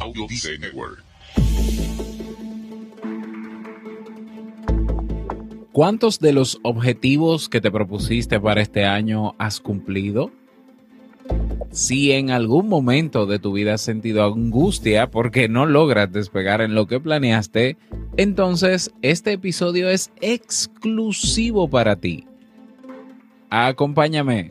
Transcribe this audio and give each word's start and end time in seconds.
Audio 0.00 0.26
Network. 0.58 1.04
¿Cuántos 5.72 6.18
de 6.18 6.32
los 6.32 6.58
objetivos 6.62 7.48
que 7.48 7.60
te 7.60 7.70
propusiste 7.70 8.40
para 8.40 8.60
este 8.60 8.84
año 8.84 9.34
has 9.38 9.60
cumplido? 9.60 10.30
Si 11.70 12.10
en 12.12 12.30
algún 12.30 12.68
momento 12.68 13.26
de 13.26 13.38
tu 13.38 13.52
vida 13.52 13.74
has 13.74 13.82
sentido 13.82 14.24
angustia 14.24 15.10
porque 15.10 15.48
no 15.48 15.66
logras 15.66 16.10
despegar 16.10 16.60
en 16.60 16.74
lo 16.74 16.86
que 16.86 16.98
planeaste, 16.98 17.76
entonces 18.16 18.90
este 19.02 19.32
episodio 19.32 19.88
es 19.88 20.10
exclusivo 20.20 21.68
para 21.68 21.96
ti. 21.96 22.26
Acompáñame. 23.50 24.50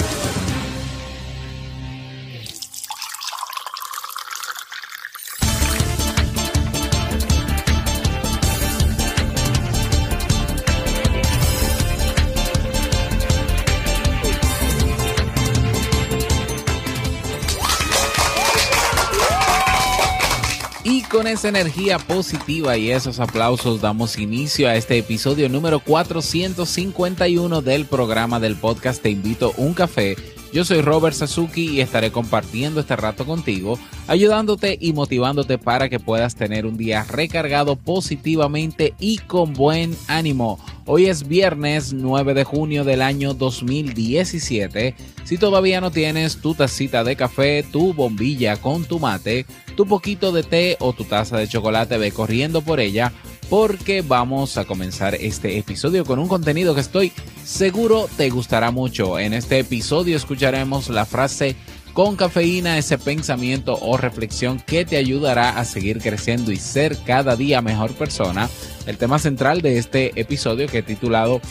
Con 21.21 21.27
esa 21.27 21.49
energía 21.49 21.99
positiva 21.99 22.77
y 22.77 22.89
esos 22.89 23.19
aplausos 23.19 23.79
damos 23.79 24.17
inicio 24.17 24.67
a 24.67 24.75
este 24.75 24.97
episodio 24.97 25.49
número 25.49 25.79
451 25.79 27.61
del 27.61 27.85
programa 27.85 28.39
del 28.39 28.55
podcast 28.55 29.03
Te 29.03 29.11
invito 29.11 29.53
un 29.57 29.75
café. 29.75 30.15
Yo 30.53 30.65
soy 30.65 30.81
Robert 30.81 31.15
Sasuki 31.15 31.69
y 31.69 31.79
estaré 31.79 32.11
compartiendo 32.11 32.81
este 32.81 32.97
rato 32.97 33.25
contigo, 33.25 33.79
ayudándote 34.07 34.77
y 34.81 34.91
motivándote 34.91 35.57
para 35.57 35.87
que 35.87 35.97
puedas 35.97 36.35
tener 36.35 36.65
un 36.65 36.75
día 36.75 37.05
recargado 37.05 37.77
positivamente 37.77 38.93
y 38.99 39.19
con 39.19 39.53
buen 39.53 39.95
ánimo. 40.07 40.59
Hoy 40.85 41.05
es 41.05 41.25
viernes 41.25 41.93
9 41.93 42.33
de 42.33 42.43
junio 42.43 42.83
del 42.83 43.01
año 43.01 43.33
2017. 43.33 44.93
Si 45.23 45.37
todavía 45.37 45.79
no 45.79 45.89
tienes 45.89 46.41
tu 46.41 46.53
tacita 46.53 47.05
de 47.05 47.15
café, 47.15 47.63
tu 47.63 47.93
bombilla 47.93 48.57
con 48.57 48.83
tu 48.83 48.99
mate, 48.99 49.45
tu 49.77 49.85
poquito 49.85 50.33
de 50.33 50.43
té 50.43 50.75
o 50.81 50.91
tu 50.91 51.05
taza 51.05 51.37
de 51.37 51.47
chocolate, 51.47 51.97
ve 51.97 52.11
corriendo 52.11 52.61
por 52.61 52.81
ella 52.81 53.13
porque 53.49 54.01
vamos 54.01 54.57
a 54.57 54.63
comenzar 54.63 55.13
este 55.15 55.57
episodio 55.57 56.05
con 56.05 56.19
un 56.19 56.29
contenido 56.29 56.73
que 56.73 56.79
estoy 56.79 57.11
seguro 57.43 58.07
te 58.17 58.29
gustará 58.29 58.71
mucho. 58.71 59.19
En 59.19 59.33
este 59.33 59.59
episodio 59.59 60.15
escucharemos 60.15 60.89
la 60.89 61.05
frase 61.05 61.55
con 61.93 62.15
cafeína, 62.15 62.77
ese 62.77 62.97
pensamiento 62.97 63.77
o 63.81 63.97
reflexión 63.97 64.59
que 64.59 64.85
te 64.85 64.97
ayudará 64.97 65.57
a 65.59 65.65
seguir 65.65 65.99
creciendo 65.99 66.51
y 66.51 66.57
ser 66.57 66.97
cada 67.05 67.35
día 67.35 67.61
mejor 67.61 67.93
persona. 67.93 68.49
El 68.85 68.97
tema 68.97 69.19
central 69.19 69.61
de 69.61 69.77
este 69.77 70.19
episodio 70.19 70.67
que 70.67 70.79
he 70.79 70.83
titulado 70.83 71.41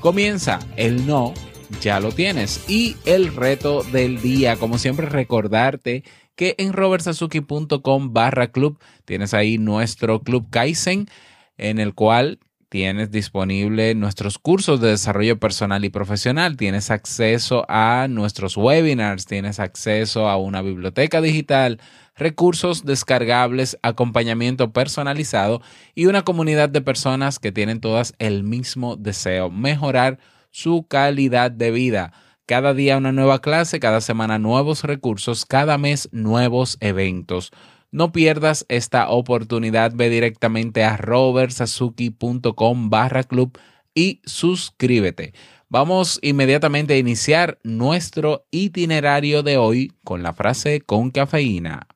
Comienza 0.00 0.60
el 0.76 1.06
no, 1.06 1.32
ya 1.80 2.00
lo 2.00 2.12
tienes. 2.12 2.68
Y 2.68 2.96
el 3.06 3.34
reto 3.34 3.82
del 3.84 4.20
día, 4.20 4.56
como 4.56 4.78
siempre 4.78 5.06
recordarte 5.06 6.04
que 6.34 6.54
en 6.58 6.74
robertsazuki.com 6.74 8.12
barra 8.12 8.52
club 8.52 8.78
tienes 9.04 9.32
ahí 9.32 9.56
nuestro 9.56 10.20
club 10.20 10.48
Kaizen 10.50 11.08
en 11.56 11.78
el 11.78 11.94
cual 11.94 12.38
tienes 12.68 13.10
disponible 13.10 13.94
nuestros 13.94 14.38
cursos 14.38 14.80
de 14.80 14.88
desarrollo 14.88 15.38
personal 15.38 15.84
y 15.84 15.90
profesional, 15.90 16.56
tienes 16.56 16.90
acceso 16.90 17.64
a 17.68 18.06
nuestros 18.08 18.56
webinars, 18.56 19.26
tienes 19.26 19.60
acceso 19.60 20.28
a 20.28 20.36
una 20.36 20.62
biblioteca 20.62 21.20
digital, 21.20 21.80
recursos 22.16 22.84
descargables, 22.84 23.78
acompañamiento 23.82 24.72
personalizado 24.72 25.62
y 25.94 26.06
una 26.06 26.22
comunidad 26.22 26.68
de 26.68 26.80
personas 26.80 27.38
que 27.38 27.52
tienen 27.52 27.80
todas 27.80 28.14
el 28.18 28.42
mismo 28.42 28.96
deseo, 28.96 29.50
mejorar 29.50 30.18
su 30.50 30.86
calidad 30.88 31.50
de 31.50 31.70
vida. 31.70 32.12
Cada 32.46 32.74
día 32.74 32.96
una 32.96 33.12
nueva 33.12 33.40
clase, 33.40 33.80
cada 33.80 34.00
semana 34.00 34.38
nuevos 34.38 34.84
recursos, 34.84 35.44
cada 35.46 35.78
mes 35.78 36.08
nuevos 36.12 36.78
eventos. 36.80 37.52
No 37.96 38.12
pierdas 38.12 38.66
esta 38.68 39.08
oportunidad. 39.08 39.92
Ve 39.94 40.10
directamente 40.10 40.84
a 40.84 40.98
robertsazuki.com 40.98 42.90
barra 42.90 43.22
club 43.22 43.58
y 43.94 44.20
suscríbete. 44.26 45.32
Vamos 45.70 46.18
inmediatamente 46.20 46.92
a 46.92 46.98
iniciar 46.98 47.58
nuestro 47.62 48.44
itinerario 48.50 49.42
de 49.42 49.56
hoy 49.56 49.94
con 50.04 50.22
la 50.22 50.34
frase 50.34 50.82
con 50.82 51.10
cafeína. 51.10 51.86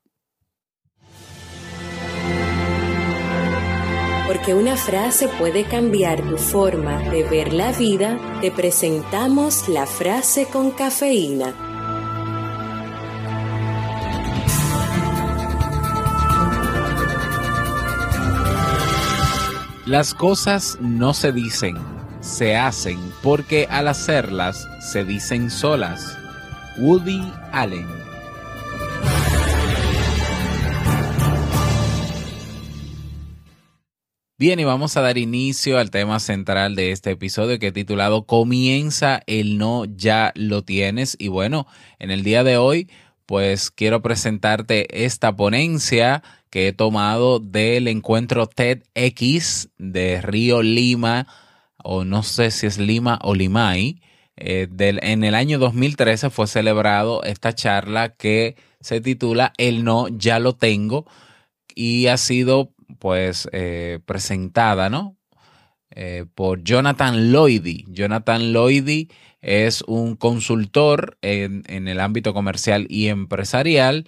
Porque 4.27 4.55
una 4.55 4.77
frase 4.77 5.29
puede 5.39 5.65
cambiar 5.65 6.23
tu 6.23 6.39
forma 6.39 6.99
de 7.11 7.25
ver 7.25 7.53
la 7.53 7.73
vida, 7.73 8.19
te 8.41 8.51
presentamos 8.51 9.69
la 9.69 9.85
frase 9.85 10.47
con 10.47 10.71
cafeína. 10.71 11.70
Las 19.91 20.15
cosas 20.15 20.79
no 20.81 21.15
se 21.15 21.33
dicen, 21.33 21.75
se 22.21 22.55
hacen 22.55 23.01
porque 23.25 23.67
al 23.69 23.89
hacerlas 23.89 24.69
se 24.79 25.05
dicen 25.05 25.51
solas. 25.51 26.17
Woody 26.79 27.21
Allen. 27.51 27.89
Bien, 34.39 34.61
y 34.61 34.65
vamos 34.65 34.97
a 34.97 35.01
dar 35.01 35.19
inicio 35.19 35.77
al 35.77 35.91
tema 35.91 36.21
central 36.21 36.77
de 36.77 36.93
este 36.93 37.11
episodio 37.11 37.59
que 37.59 37.67
he 37.67 37.73
titulado 37.73 38.27
Comienza 38.27 39.25
el 39.27 39.59
no, 39.59 39.87
ya 39.87 40.31
lo 40.37 40.63
tienes. 40.63 41.17
Y 41.19 41.27
bueno, 41.27 41.67
en 41.99 42.13
el 42.13 42.23
día 42.23 42.45
de 42.45 42.59
hoy, 42.59 42.89
pues 43.31 43.71
quiero 43.71 44.03
presentarte 44.03 45.05
esta 45.05 45.37
ponencia 45.37 46.25
que 46.51 46.67
he 46.67 46.73
tomado 46.73 47.39
del 47.39 47.87
encuentro 47.87 48.49
TEDx 48.49 49.69
de 49.79 50.21
Río 50.21 50.63
Lima, 50.63 51.29
o 51.77 52.03
no 52.03 52.25
sé 52.25 52.51
si 52.51 52.67
es 52.67 52.79
Lima 52.79 53.21
o 53.23 53.37
Limay. 53.37 54.03
Eh, 54.35 54.67
del, 54.69 54.99
en 55.05 55.23
el 55.23 55.37
año 55.37 55.61
2013 55.61 56.31
fue 56.31 56.49
celebrado 56.49 57.23
esta 57.23 57.55
charla 57.55 58.17
que 58.17 58.57
se 58.81 59.01
titula 59.01 59.53
El 59.59 59.85
no, 59.85 60.09
ya 60.09 60.41
lo 60.41 60.57
tengo, 60.57 61.07
y 61.73 62.09
ha 62.09 62.17
sido 62.17 62.73
pues 62.99 63.49
eh, 63.53 64.01
presentada, 64.07 64.91
¿no? 64.91 65.17
Eh, 65.93 66.25
por 66.35 66.65
Jonathan 66.65 67.31
Lloydy. 67.31 67.85
Jonathan 67.91 68.53
Lloydy 68.53 69.09
es 69.41 69.83
un 69.87 70.17
consultor 70.17 71.19
en, 71.23 71.65
el 71.69 72.01
ámbito 72.01 72.35
comercial 72.35 72.87
y 72.89 73.09
empresarial 73.09 74.07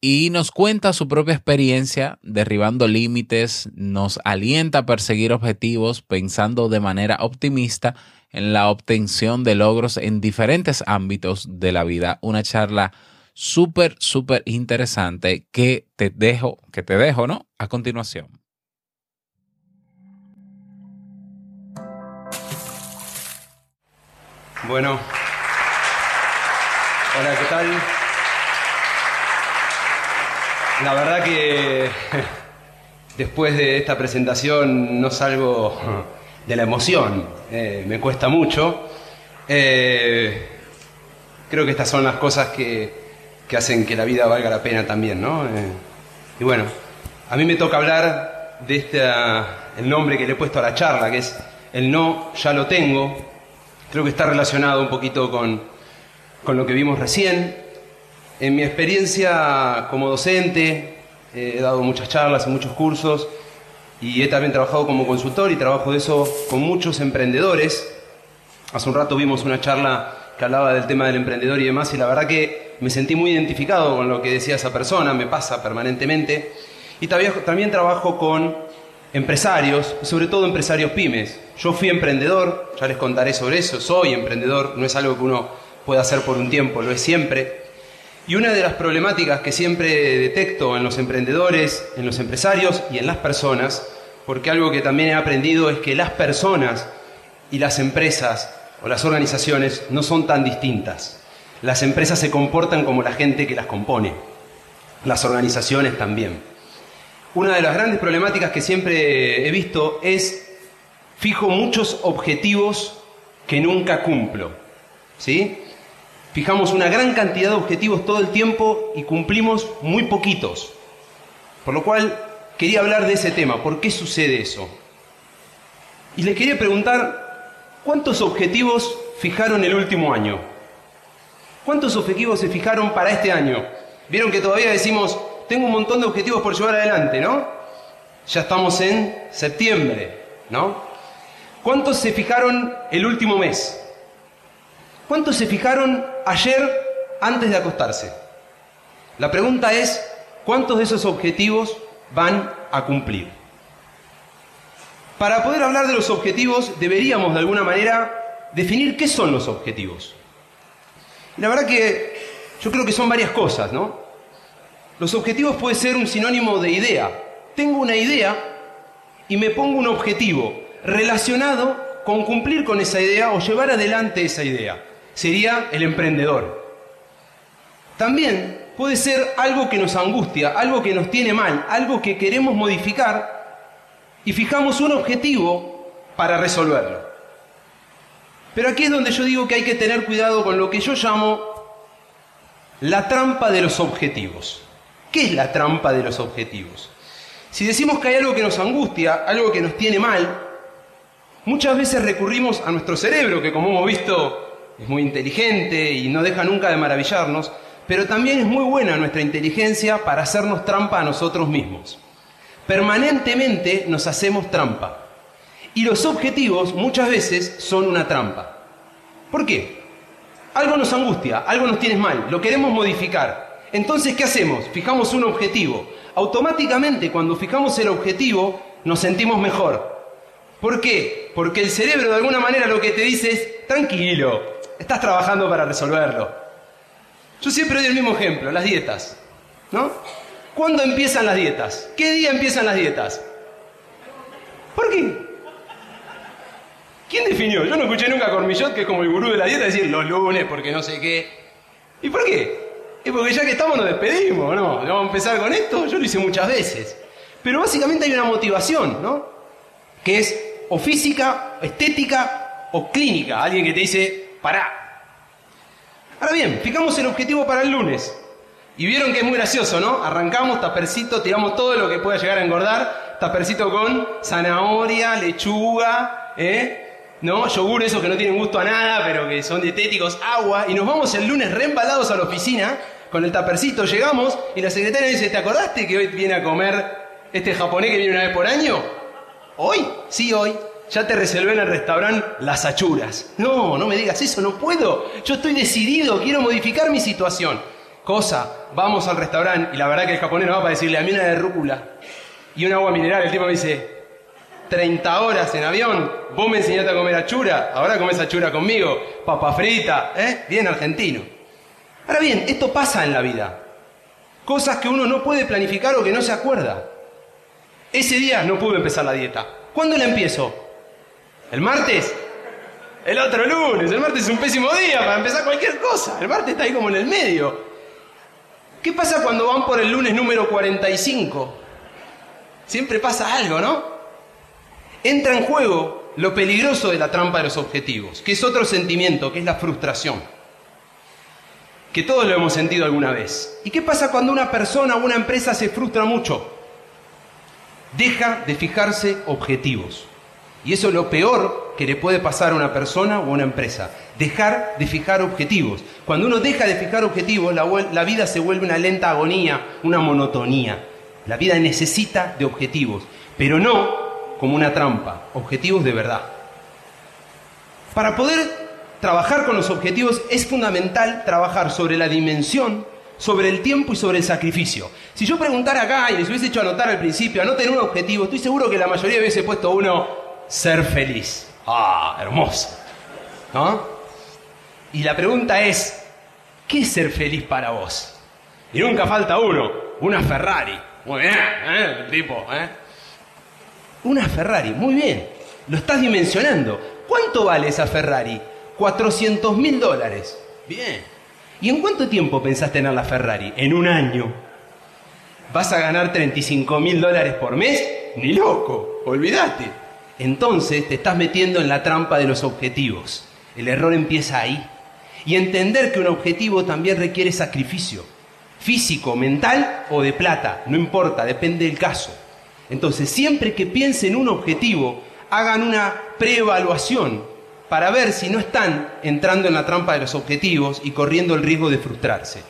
y 0.00 0.30
nos 0.30 0.50
cuenta 0.50 0.92
su 0.92 1.08
propia 1.08 1.34
experiencia 1.34 2.18
derribando 2.22 2.86
límites, 2.88 3.70
nos 3.74 4.20
alienta 4.24 4.80
a 4.80 4.86
perseguir 4.86 5.32
objetivos 5.32 6.02
pensando 6.02 6.68
de 6.68 6.80
manera 6.80 7.16
optimista 7.20 7.94
en 8.30 8.52
la 8.52 8.68
obtención 8.68 9.44
de 9.44 9.54
logros 9.54 9.96
en 9.96 10.20
diferentes 10.20 10.84
ámbitos 10.86 11.46
de 11.48 11.72
la 11.72 11.84
vida. 11.84 12.18
Una 12.20 12.42
charla 12.42 12.92
súper, 13.32 13.96
súper 13.98 14.42
interesante 14.44 15.46
que 15.50 15.88
te 15.96 16.10
dejo, 16.10 16.58
que 16.72 16.82
te 16.82 16.96
dejo, 16.96 17.26
¿no? 17.26 17.46
A 17.58 17.68
continuación. 17.68 18.43
Bueno. 24.68 24.98
Hola, 27.18 27.30
¿qué 27.38 27.44
tal? 27.48 27.66
La 30.84 30.94
verdad 30.94 31.24
que 31.24 31.88
después 33.18 33.56
de 33.56 33.78
esta 33.78 33.96
presentación 33.96 35.00
no 35.00 35.10
salgo 35.10 35.80
de 36.46 36.56
la 36.56 36.62
emoción, 36.62 37.28
eh, 37.50 37.84
me 37.86 38.00
cuesta 38.00 38.28
mucho. 38.28 38.88
Eh, 39.46 40.48
creo 41.50 41.64
que 41.64 41.70
estas 41.70 41.88
son 41.88 42.04
las 42.04 42.16
cosas 42.16 42.48
que 42.48 43.04
que 43.48 43.56
hacen 43.56 43.84
que 43.84 43.96
la 43.96 44.04
vida 44.04 44.26
valga 44.26 44.50
la 44.50 44.62
pena 44.62 44.86
también, 44.86 45.20
¿no? 45.20 45.44
Eh, 45.44 45.72
y 46.40 46.44
bueno, 46.44 46.64
a 47.30 47.36
mí 47.36 47.44
me 47.44 47.56
toca 47.56 47.76
hablar 47.76 48.58
de 48.66 48.76
este, 48.76 49.02
el 49.78 49.88
nombre 49.88 50.16
que 50.16 50.26
le 50.26 50.32
he 50.32 50.36
puesto 50.36 50.58
a 50.58 50.62
la 50.62 50.74
charla, 50.74 51.10
que 51.10 51.18
es 51.18 51.36
El 51.72 51.90
no, 51.90 52.32
ya 52.34 52.52
lo 52.52 52.66
tengo. 52.66 53.33
Creo 53.94 54.02
que 54.02 54.10
está 54.10 54.26
relacionado 54.26 54.80
un 54.80 54.88
poquito 54.88 55.30
con, 55.30 55.62
con 56.42 56.56
lo 56.56 56.66
que 56.66 56.72
vimos 56.72 56.98
recién. 56.98 57.54
En 58.40 58.56
mi 58.56 58.64
experiencia 58.64 59.86
como 59.88 60.08
docente, 60.08 60.96
he 61.32 61.60
dado 61.60 61.80
muchas 61.80 62.08
charlas 62.08 62.44
y 62.48 62.50
muchos 62.50 62.72
cursos 62.72 63.28
y 64.00 64.20
he 64.20 64.26
también 64.26 64.50
trabajado 64.50 64.84
como 64.84 65.06
consultor 65.06 65.52
y 65.52 65.54
trabajo 65.54 65.92
de 65.92 65.98
eso 65.98 66.28
con 66.50 66.58
muchos 66.58 66.98
emprendedores. 66.98 67.96
Hace 68.72 68.88
un 68.88 68.96
rato 68.96 69.14
vimos 69.14 69.44
una 69.44 69.60
charla 69.60 70.12
que 70.36 70.44
hablaba 70.44 70.74
del 70.74 70.88
tema 70.88 71.06
del 71.06 71.14
emprendedor 71.14 71.60
y 71.60 71.66
demás 71.66 71.94
y 71.94 71.96
la 71.96 72.06
verdad 72.06 72.26
que 72.26 72.74
me 72.80 72.90
sentí 72.90 73.14
muy 73.14 73.30
identificado 73.30 73.96
con 73.96 74.08
lo 74.08 74.20
que 74.20 74.32
decía 74.32 74.56
esa 74.56 74.72
persona, 74.72 75.14
me 75.14 75.28
pasa 75.28 75.62
permanentemente. 75.62 76.52
Y 77.00 77.06
también, 77.06 77.32
también 77.46 77.70
trabajo 77.70 78.18
con 78.18 78.56
empresarios, 79.14 79.94
sobre 80.02 80.26
todo 80.26 80.44
empresarios 80.44 80.90
pymes. 80.90 81.38
Yo 81.56 81.72
fui 81.72 81.88
emprendedor, 81.88 82.74
ya 82.78 82.88
les 82.88 82.96
contaré 82.96 83.32
sobre 83.32 83.58
eso, 83.58 83.80
soy 83.80 84.12
emprendedor, 84.12 84.74
no 84.76 84.84
es 84.84 84.96
algo 84.96 85.16
que 85.16 85.22
uno 85.22 85.48
pueda 85.86 86.00
hacer 86.00 86.20
por 86.22 86.36
un 86.36 86.50
tiempo, 86.50 86.82
lo 86.82 86.90
es 86.90 87.00
siempre. 87.00 87.62
Y 88.26 88.34
una 88.34 88.52
de 88.52 88.60
las 88.60 88.74
problemáticas 88.74 89.40
que 89.40 89.52
siempre 89.52 90.18
detecto 90.18 90.76
en 90.76 90.82
los 90.82 90.98
emprendedores, 90.98 91.86
en 91.96 92.04
los 92.04 92.18
empresarios 92.18 92.82
y 92.90 92.98
en 92.98 93.06
las 93.06 93.18
personas, 93.18 93.86
porque 94.26 94.50
algo 94.50 94.72
que 94.72 94.80
también 94.80 95.10
he 95.10 95.14
aprendido 95.14 95.70
es 95.70 95.78
que 95.78 95.94
las 95.94 96.10
personas 96.10 96.88
y 97.52 97.60
las 97.60 97.78
empresas 97.78 98.52
o 98.82 98.88
las 98.88 99.04
organizaciones 99.04 99.84
no 99.90 100.02
son 100.02 100.26
tan 100.26 100.42
distintas. 100.42 101.20
Las 101.62 101.84
empresas 101.84 102.18
se 102.18 102.32
comportan 102.32 102.84
como 102.84 103.04
la 103.04 103.12
gente 103.12 103.46
que 103.46 103.54
las 103.54 103.66
compone, 103.66 104.12
las 105.04 105.24
organizaciones 105.24 105.96
también. 105.96 106.53
Una 107.34 107.56
de 107.56 107.62
las 107.62 107.74
grandes 107.74 107.98
problemáticas 107.98 108.52
que 108.52 108.60
siempre 108.60 109.46
he 109.46 109.50
visto 109.50 109.98
es 110.02 110.52
fijo 111.18 111.48
muchos 111.48 112.00
objetivos 112.02 113.02
que 113.46 113.60
nunca 113.60 114.02
cumplo. 114.02 114.52
¿Sí? 115.18 115.58
Fijamos 116.32 116.72
una 116.72 116.88
gran 116.88 117.12
cantidad 117.14 117.50
de 117.50 117.56
objetivos 117.56 118.04
todo 118.04 118.18
el 118.18 118.28
tiempo 118.28 118.92
y 118.94 119.02
cumplimos 119.02 119.68
muy 119.82 120.04
poquitos. 120.04 120.72
Por 121.64 121.74
lo 121.74 121.82
cual 121.82 122.16
quería 122.56 122.80
hablar 122.80 123.06
de 123.06 123.14
ese 123.14 123.30
tema. 123.30 123.62
¿Por 123.62 123.80
qué 123.80 123.90
sucede 123.90 124.40
eso? 124.40 124.68
Y 126.16 126.22
les 126.22 126.36
quería 126.36 126.58
preguntar, 126.58 127.52
¿cuántos 127.84 128.20
objetivos 128.20 128.96
fijaron 129.18 129.64
el 129.64 129.74
último 129.74 130.14
año? 130.14 130.40
¿Cuántos 131.64 131.96
objetivos 131.96 132.38
se 132.38 132.48
fijaron 132.48 132.92
para 132.92 133.10
este 133.10 133.32
año? 133.32 133.64
Vieron 134.08 134.30
que 134.30 134.40
todavía 134.40 134.70
decimos, 134.70 135.18
tengo 135.48 135.66
un 135.66 135.72
montón 135.72 136.00
de 136.00 136.06
objetivos 136.06 136.42
por 136.42 136.54
llevar 136.54 136.74
adelante, 136.74 137.20
¿no? 137.20 137.46
Ya 138.26 138.42
estamos 138.42 138.80
en 138.80 139.28
septiembre, 139.30 140.24
¿no? 140.50 140.82
¿Cuántos 141.62 141.98
se 141.98 142.12
fijaron 142.12 142.74
el 142.90 143.06
último 143.06 143.38
mes? 143.38 143.80
¿Cuántos 145.08 145.36
se 145.36 145.46
fijaron 145.46 146.04
ayer 146.26 146.70
antes 147.20 147.50
de 147.50 147.56
acostarse? 147.56 148.12
La 149.18 149.30
pregunta 149.30 149.72
es, 149.72 150.04
¿cuántos 150.44 150.78
de 150.78 150.84
esos 150.84 151.04
objetivos 151.04 151.76
van 152.14 152.52
a 152.70 152.84
cumplir? 152.84 153.30
Para 155.18 155.42
poder 155.42 155.62
hablar 155.62 155.86
de 155.86 155.94
los 155.94 156.10
objetivos 156.10 156.78
deberíamos 156.80 157.32
de 157.34 157.38
alguna 157.38 157.62
manera 157.62 158.50
definir 158.52 158.96
qué 158.96 159.08
son 159.08 159.32
los 159.32 159.48
objetivos. 159.48 160.14
La 161.36 161.48
verdad 161.48 161.66
que 161.66 162.14
yo 162.60 162.70
creo 162.70 162.84
que 162.84 162.92
son 162.92 163.08
varias 163.08 163.30
cosas, 163.30 163.72
¿no? 163.72 164.03
Los 164.98 165.14
objetivos 165.14 165.56
pueden 165.56 165.78
ser 165.78 165.96
un 165.96 166.06
sinónimo 166.06 166.58
de 166.58 166.70
idea. 166.70 167.10
Tengo 167.54 167.78
una 167.78 167.96
idea 167.96 168.36
y 169.28 169.36
me 169.36 169.50
pongo 169.50 169.78
un 169.78 169.86
objetivo 169.86 170.60
relacionado 170.84 171.82
con 172.04 172.24
cumplir 172.24 172.64
con 172.64 172.80
esa 172.80 173.00
idea 173.00 173.32
o 173.32 173.40
llevar 173.40 173.70
adelante 173.70 174.24
esa 174.24 174.44
idea 174.44 174.82
sería 175.14 175.68
el 175.72 175.82
emprendedor. 175.82 176.62
También 177.96 178.66
puede 178.76 178.96
ser 178.96 179.34
algo 179.36 179.68
que 179.68 179.78
nos 179.78 179.94
angustia, 179.94 180.50
algo 180.50 180.82
que 180.82 180.94
nos 180.94 181.10
tiene 181.10 181.32
mal, 181.32 181.64
algo 181.68 182.02
que 182.02 182.18
queremos 182.18 182.54
modificar 182.54 183.70
y 184.24 184.32
fijamos 184.32 184.80
un 184.80 184.92
objetivo 184.92 185.92
para 186.16 186.36
resolverlo. 186.38 187.00
Pero 188.54 188.68
aquí 188.68 188.84
es 188.84 188.90
donde 188.90 189.12
yo 189.12 189.24
digo 189.24 189.48
que 189.48 189.56
hay 189.56 189.62
que 189.62 189.74
tener 189.74 190.04
cuidado 190.04 190.44
con 190.44 190.58
lo 190.58 190.70
que 190.70 190.80
yo 190.80 190.94
llamo 190.94 191.40
la 192.80 193.08
trampa 193.08 193.50
de 193.50 193.62
los 193.62 193.80
objetivos. 193.80 194.62
¿Qué 195.14 195.26
es 195.26 195.32
la 195.32 195.52
trampa 195.52 195.92
de 195.92 196.02
los 196.02 196.18
objetivos? 196.18 196.90
Si 197.52 197.64
decimos 197.64 198.00
que 198.00 198.08
hay 198.08 198.14
algo 198.16 198.34
que 198.34 198.42
nos 198.42 198.58
angustia, 198.58 199.22
algo 199.28 199.52
que 199.52 199.60
nos 199.60 199.76
tiene 199.76 200.00
mal, 200.00 200.28
muchas 201.44 201.76
veces 201.76 202.02
recurrimos 202.02 202.60
a 202.66 202.72
nuestro 202.72 202.96
cerebro, 202.96 203.40
que 203.40 203.52
como 203.52 203.68
hemos 203.68 203.86
visto 203.86 204.72
es 204.76 204.88
muy 204.88 205.02
inteligente 205.02 205.92
y 205.92 206.08
no 206.08 206.20
deja 206.20 206.42
nunca 206.42 206.68
de 206.68 206.76
maravillarnos, 206.76 207.52
pero 207.86 208.06
también 208.06 208.40
es 208.40 208.44
muy 208.44 208.64
buena 208.64 208.96
nuestra 208.96 209.20
inteligencia 209.20 209.98
para 209.98 210.22
hacernos 210.22 210.64
trampa 210.64 210.98
a 210.98 211.04
nosotros 211.04 211.46
mismos. 211.48 211.96
Permanentemente 212.66 213.84
nos 213.86 214.08
hacemos 214.08 214.50
trampa. 214.50 215.06
Y 215.74 215.84
los 215.84 216.04
objetivos 216.06 216.74
muchas 216.74 217.08
veces 217.08 217.54
son 217.60 217.86
una 217.86 218.08
trampa. 218.08 218.64
¿Por 219.30 219.46
qué? 219.46 219.80
Algo 220.54 220.76
nos 220.76 220.92
angustia, 220.92 221.44
algo 221.46 221.68
nos 221.68 221.78
tiene 221.78 221.98
mal, 221.98 222.26
lo 222.30 222.40
queremos 222.40 222.72
modificar. 222.72 223.43
Entonces, 223.74 224.14
¿qué 224.14 224.22
hacemos? 224.22 224.68
Fijamos 224.68 225.12
un 225.14 225.24
objetivo. 225.24 225.84
Automáticamente, 226.14 227.10
cuando 227.10 227.34
fijamos 227.34 227.76
el 227.80 227.88
objetivo, 227.88 228.62
nos 228.84 229.00
sentimos 229.00 229.36
mejor. 229.36 230.14
¿Por 230.60 230.80
qué? 230.80 231.32
Porque 231.34 231.60
el 231.62 231.70
cerebro 231.70 232.08
de 232.08 232.14
alguna 232.14 232.38
manera 232.38 232.68
lo 232.68 232.80
que 232.80 232.92
te 232.92 233.00
dice 233.00 233.32
es, 233.32 233.66
tranquilo, 233.66 234.40
estás 234.78 235.00
trabajando 235.00 235.50
para 235.50 235.64
resolverlo. 235.64 236.32
Yo 237.42 237.50
siempre 237.50 237.78
doy 237.78 237.86
el 237.86 237.94
mismo 237.94 238.12
ejemplo, 238.12 238.52
las 238.52 238.62
dietas. 238.62 239.18
¿No? 239.72 239.90
¿Cuándo 240.54 240.84
empiezan 240.84 241.26
las 241.26 241.34
dietas? 241.34 241.90
¿Qué 241.96 242.12
día 242.12 242.30
empiezan 242.30 242.66
las 242.66 242.76
dietas? 242.76 243.24
¿Por 244.76 244.88
qué? 244.88 245.18
¿Quién 247.10 247.24
definió? 247.24 247.64
Yo 247.64 247.74
no 247.74 247.82
escuché 247.82 248.08
nunca 248.08 248.28
a 248.28 248.30
Cormillot, 248.30 248.72
que 248.72 248.82
es 248.82 248.86
como 248.86 249.02
el 249.02 249.10
gurú 249.10 249.30
de 249.30 249.36
la 249.36 249.46
dieta, 249.46 249.64
decir 249.64 249.86
los 249.86 250.04
lunes 250.04 250.44
porque 250.48 250.70
no 250.70 250.80
sé 250.80 251.00
qué. 251.00 251.28
¿Y 252.02 252.08
por 252.08 252.24
qué? 252.24 252.73
Es 253.04 253.12
porque 253.12 253.34
ya 253.34 253.42
que 253.42 253.50
estamos 253.50 253.76
nos 253.76 253.84
despedimos, 253.84 254.56
¿no? 254.56 254.78
Vamos 254.78 255.04
a 255.04 255.06
empezar 255.06 255.38
con 255.38 255.52
esto, 255.52 255.86
yo 255.86 255.98
lo 255.98 256.04
hice 256.04 256.18
muchas 256.18 256.48
veces. 256.48 256.96
Pero 257.42 257.60
básicamente 257.60 258.06
hay 258.06 258.12
una 258.14 258.24
motivación, 258.24 259.02
¿no? 259.02 259.26
Que 260.02 260.18
es 260.20 260.40
o 260.70 260.78
física, 260.78 261.58
estética 261.60 262.68
o 262.72 262.90
clínica. 262.90 263.42
Alguien 263.42 263.62
que 263.66 263.74
te 263.74 263.80
dice, 263.80 264.30
pará. 264.40 265.12
Ahora 266.18 266.32
bien, 266.32 266.60
fijamos 266.62 266.98
el 266.98 267.06
objetivo 267.06 267.46
para 267.46 267.60
el 267.60 267.70
lunes. 267.70 268.16
Y 268.78 268.86
vieron 268.86 269.12
que 269.12 269.18
es 269.18 269.24
muy 269.24 269.34
gracioso, 269.34 269.78
¿no? 269.78 270.02
Arrancamos, 270.02 270.62
tapercito, 270.62 271.20
tiramos 271.20 271.54
todo 271.54 271.74
lo 271.74 271.90
que 271.90 271.98
pueda 271.98 272.18
llegar 272.18 272.38
a 272.38 272.44
engordar. 272.44 273.18
Tapercito 273.20 273.70
con 273.70 274.08
zanahoria, 274.22 275.16
lechuga, 275.16 276.32
¿eh? 276.38 276.80
¿No? 277.20 277.46
Yogur, 277.48 277.82
esos 277.82 278.00
que 278.00 278.08
no 278.08 278.16
tienen 278.16 278.38
gusto 278.38 278.58
a 278.58 278.64
nada, 278.64 279.04
pero 279.04 279.28
que 279.28 279.42
son 279.42 279.60
dietéticos, 279.60 280.18
agua. 280.24 280.64
Y 280.68 280.74
nos 280.74 280.86
vamos 280.86 281.14
el 281.14 281.26
lunes 281.26 281.52
reembalados 281.52 282.10
a 282.10 282.16
la 282.16 282.24
oficina 282.24 282.78
con 283.14 283.24
el 283.24 283.30
tapercito. 283.30 283.84
Llegamos 283.84 284.36
y 284.56 284.60
la 284.60 284.70
secretaria 284.70 285.06
dice, 285.06 285.30
¿te 285.30 285.36
acordaste 285.36 285.86
que 285.86 285.96
hoy 285.96 286.08
viene 286.08 286.34
a 286.34 286.42
comer 286.42 287.28
este 287.32 287.54
japonés 287.54 287.92
que 287.92 287.98
viene 287.98 288.12
una 288.14 288.24
vez 288.24 288.34
por 288.34 288.44
año? 288.44 288.82
¿Hoy? 289.56 289.86
Sí, 290.08 290.32
hoy 290.32 290.52
ya 290.90 291.06
te 291.06 291.14
reservé 291.14 291.52
en 291.52 291.60
el 291.60 291.68
restaurante 291.68 292.26
las 292.40 292.64
achuras. 292.64 293.30
No, 293.38 293.78
no 293.78 293.86
me 293.86 293.96
digas 293.96 294.20
eso, 294.20 294.40
no 294.40 294.58
puedo. 294.58 295.12
Yo 295.24 295.34
estoy 295.34 295.54
decidido, 295.54 296.20
quiero 296.24 296.40
modificar 296.40 296.90
mi 296.90 296.98
situación. 296.98 297.60
Cosa, 298.02 298.50
vamos 298.74 299.06
al 299.06 299.16
restaurante 299.16 299.70
y 299.74 299.76
la 299.76 299.86
verdad 299.86 300.06
que 300.06 300.14
el 300.14 300.18
japonés 300.18 300.48
no 300.48 300.54
va 300.54 300.62
para 300.62 300.70
decirle 300.70 300.98
a 300.98 301.02
mí 301.02 301.12
una 301.12 301.22
de 301.22 301.36
rúcula 301.36 301.84
y 302.56 302.66
un 302.66 302.72
agua 302.72 302.90
mineral. 302.90 303.22
El 303.22 303.30
tipo 303.30 303.44
me 303.44 303.52
dice, 303.52 304.06
30 304.68 305.20
horas 305.20 305.54
en 305.54 305.62
avión, 305.62 306.10
vos 306.34 306.48
me 306.48 306.56
enseñaste 306.56 306.90
a 306.90 306.94
comer 306.94 307.14
achura, 307.14 307.70
ahora 307.74 307.96
comes 307.96 308.18
achura 308.18 308.50
conmigo, 308.50 309.00
papa 309.24 309.52
frita, 309.52 310.14
¿eh? 310.16 310.46
Bien 310.48 310.66
argentino. 310.66 311.33
Ahora 312.06 312.20
bien, 312.20 312.44
esto 312.48 312.72
pasa 312.72 313.04
en 313.04 313.12
la 313.12 313.20
vida. 313.20 313.60
Cosas 314.44 314.76
que 314.76 314.88
uno 314.88 315.06
no 315.06 315.22
puede 315.22 315.46
planificar 315.46 315.94
o 315.96 316.04
que 316.04 316.12
no 316.12 316.20
se 316.20 316.32
acuerda. 316.32 316.84
Ese 317.92 318.16
día 318.16 318.42
no 318.42 318.58
pude 318.58 318.76
empezar 318.76 319.04
la 319.04 319.12
dieta. 319.12 319.46
¿Cuándo 319.72 319.96
la 319.96 320.04
empiezo? 320.04 320.54
¿El 321.50 321.60
martes? 321.60 322.14
El 323.04 323.18
otro 323.18 323.46
lunes. 323.46 323.90
El 323.90 324.00
martes 324.00 324.24
es 324.24 324.30
un 324.30 324.38
pésimo 324.38 324.72
día 324.72 324.98
para 324.98 325.16
empezar 325.16 325.44
cualquier 325.44 325.78
cosa. 325.78 326.18
El 326.20 326.28
martes 326.28 326.50
está 326.50 326.64
ahí 326.64 326.72
como 326.72 326.88
en 326.88 326.96
el 326.96 327.06
medio. 327.06 327.74
¿Qué 328.82 328.92
pasa 328.92 329.22
cuando 329.22 329.46
van 329.46 329.64
por 329.64 329.80
el 329.80 329.90
lunes 329.90 330.12
número 330.12 330.48
45? 330.48 331.54
Siempre 332.66 332.98
pasa 332.98 333.34
algo, 333.34 333.60
¿no? 333.60 333.84
Entra 335.02 335.36
en 335.36 335.44
juego 335.44 336.12
lo 336.16 336.34
peligroso 336.34 336.90
de 336.90 336.98
la 336.98 337.10
trampa 337.10 337.38
de 337.38 337.44
los 337.44 337.56
objetivos, 337.56 338.20
que 338.20 338.32
es 338.32 338.44
otro 338.44 338.64
sentimiento, 338.64 339.32
que 339.32 339.38
es 339.38 339.44
la 339.44 339.54
frustración. 339.54 340.22
Que 341.94 342.02
todos 342.02 342.26
lo 342.26 342.34
hemos 342.34 342.52
sentido 342.52 342.84
alguna 342.84 343.12
vez. 343.12 343.60
¿Y 343.62 343.70
qué 343.70 343.80
pasa 343.80 344.10
cuando 344.10 344.32
una 344.32 344.50
persona 344.50 344.96
o 344.96 345.04
una 345.04 345.14
empresa 345.14 345.54
se 345.54 345.68
frustra 345.68 346.04
mucho? 346.04 346.52
Deja 347.96 348.42
de 348.44 348.56
fijarse 348.56 349.18
objetivos. 349.26 350.04
Y 350.64 350.72
eso 350.72 350.88
es 350.88 350.94
lo 350.94 351.08
peor 351.08 351.74
que 351.78 351.86
le 351.86 351.94
puede 351.94 352.18
pasar 352.18 352.52
a 352.52 352.56
una 352.56 352.72
persona 352.72 353.20
o 353.20 353.26
a 353.26 353.28
una 353.28 353.44
empresa. 353.44 353.92
Dejar 354.18 354.74
de 354.76 354.88
fijar 354.88 355.22
objetivos. 355.22 355.84
Cuando 356.04 356.26
uno 356.26 356.40
deja 356.40 356.66
de 356.66 356.74
fijar 356.74 357.04
objetivos, 357.04 357.54
la, 357.54 357.64
la 357.64 358.02
vida 358.02 358.26
se 358.26 358.40
vuelve 358.40 358.66
una 358.66 358.76
lenta 358.76 359.10
agonía, 359.10 359.64
una 359.84 360.00
monotonía. 360.00 360.84
La 361.26 361.36
vida 361.36 361.56
necesita 361.60 362.34
de 362.36 362.44
objetivos, 362.44 363.04
pero 363.38 363.60
no 363.60 364.36
como 364.40 364.56
una 364.56 364.74
trampa, 364.74 365.28
objetivos 365.32 365.84
de 365.84 365.92
verdad. 365.92 366.22
Para 367.94 368.16
poder 368.16 368.63
trabajar 369.00 369.44
con 369.44 369.56
los 369.56 369.70
objetivos 369.70 370.22
es 370.30 370.46
fundamental 370.46 371.24
trabajar 371.24 371.70
sobre 371.70 371.96
la 371.96 372.08
dimensión, 372.08 372.86
sobre 373.18 373.48
el 373.48 373.62
tiempo 373.62 373.92
y 373.92 373.96
sobre 373.96 374.18
el 374.18 374.24
sacrificio. 374.24 374.90
Si 375.14 375.26
yo 375.26 375.38
preguntara 375.38 375.82
acá 375.82 376.10
y 376.10 376.16
les 376.16 376.28
hubiese 376.28 376.46
hecho 376.46 376.60
anotar 376.60 376.88
al 376.88 376.98
principio, 376.98 377.42
anoten 377.42 377.70
un 377.70 377.78
objetivo, 377.78 378.24
estoy 378.24 378.38
seguro 378.38 378.68
que 378.68 378.78
la 378.78 378.86
mayoría 378.86 379.18
hubiese 379.18 379.42
puesto 379.42 379.70
uno, 379.70 380.08
ser 380.48 380.84
feliz. 380.84 381.48
Ah, 381.66 382.18
hermoso. 382.20 382.78
¿No? 383.52 383.94
Y 384.92 385.02
la 385.02 385.16
pregunta 385.16 385.60
es, 385.60 386.04
¿qué 386.68 386.80
es 386.80 386.92
ser 386.92 387.10
feliz 387.10 387.44
para 387.44 387.70
vos? 387.70 388.14
Y 388.72 388.80
nunca 388.80 389.06
falta 389.06 389.38
uno, 389.38 389.70
una 390.00 390.22
Ferrari. 390.22 390.78
Muy 391.04 391.20
bien, 391.20 391.34
¿eh? 391.34 391.96
El 392.00 392.10
tipo, 392.10 392.46
¿eh? 392.52 392.68
Una 394.04 394.26
Ferrari, 394.28 394.70
muy 394.70 394.94
bien. 394.94 395.28
Lo 395.68 395.76
estás 395.76 396.00
dimensionando. 396.00 396.80
¿Cuánto 397.08 397.44
vale 397.44 397.68
esa 397.68 397.86
Ferrari? 397.86 398.40
400 398.78 399.56
mil 399.56 399.80
dólares. 399.80 400.38
Bien. 400.68 401.02
¿Y 401.60 401.68
en 401.68 401.80
cuánto 401.80 402.08
tiempo 402.08 402.42
pensás 402.42 402.72
tener 402.72 402.92
la 402.92 403.04
Ferrari? 403.04 403.52
En 403.56 403.72
un 403.72 403.86
año. 403.86 404.32
¿Vas 405.52 405.72
a 405.72 405.78
ganar 405.78 406.12
35 406.12 406.80
mil 406.80 407.00
dólares 407.00 407.34
por 407.34 407.56
mes? 407.56 407.82
Ni 408.16 408.32
loco, 408.32 409.02
olvídate. 409.06 409.64
Entonces 410.18 410.88
te 410.88 410.94
estás 410.94 411.16
metiendo 411.16 411.60
en 411.60 411.68
la 411.68 411.82
trampa 411.82 412.18
de 412.18 412.24
los 412.24 412.44
objetivos. 412.44 413.24
El 413.56 413.68
error 413.68 413.94
empieza 413.94 414.40
ahí. 414.40 414.64
Y 415.26 415.36
entender 415.36 415.92
que 415.92 416.00
un 416.00 416.08
objetivo 416.08 416.64
también 416.64 416.98
requiere 416.98 417.32
sacrificio. 417.32 418.04
Físico, 418.58 419.16
mental 419.16 419.86
o 419.90 420.02
de 420.02 420.12
plata. 420.12 420.64
No 420.66 420.76
importa, 420.76 421.24
depende 421.24 421.66
del 421.66 421.78
caso. 421.78 422.14
Entonces, 422.68 423.08
siempre 423.08 423.54
que 423.54 423.66
piensen 423.66 424.16
un 424.16 424.28
objetivo, 424.28 425.02
hagan 425.30 425.62
una 425.62 425.94
preevaluación 426.18 427.33
para 427.74 427.90
ver 427.90 428.12
si 428.12 428.30
no 428.30 428.38
están 428.38 428.88
entrando 429.02 429.48
en 429.48 429.54
la 429.54 429.66
trampa 429.66 429.94
de 429.94 429.98
los 429.98 430.14
objetivos 430.14 430.80
y 430.84 430.92
corriendo 430.92 431.34
el 431.34 431.42
riesgo 431.42 431.68
de 431.68 431.78
frustrarse. 431.78 432.40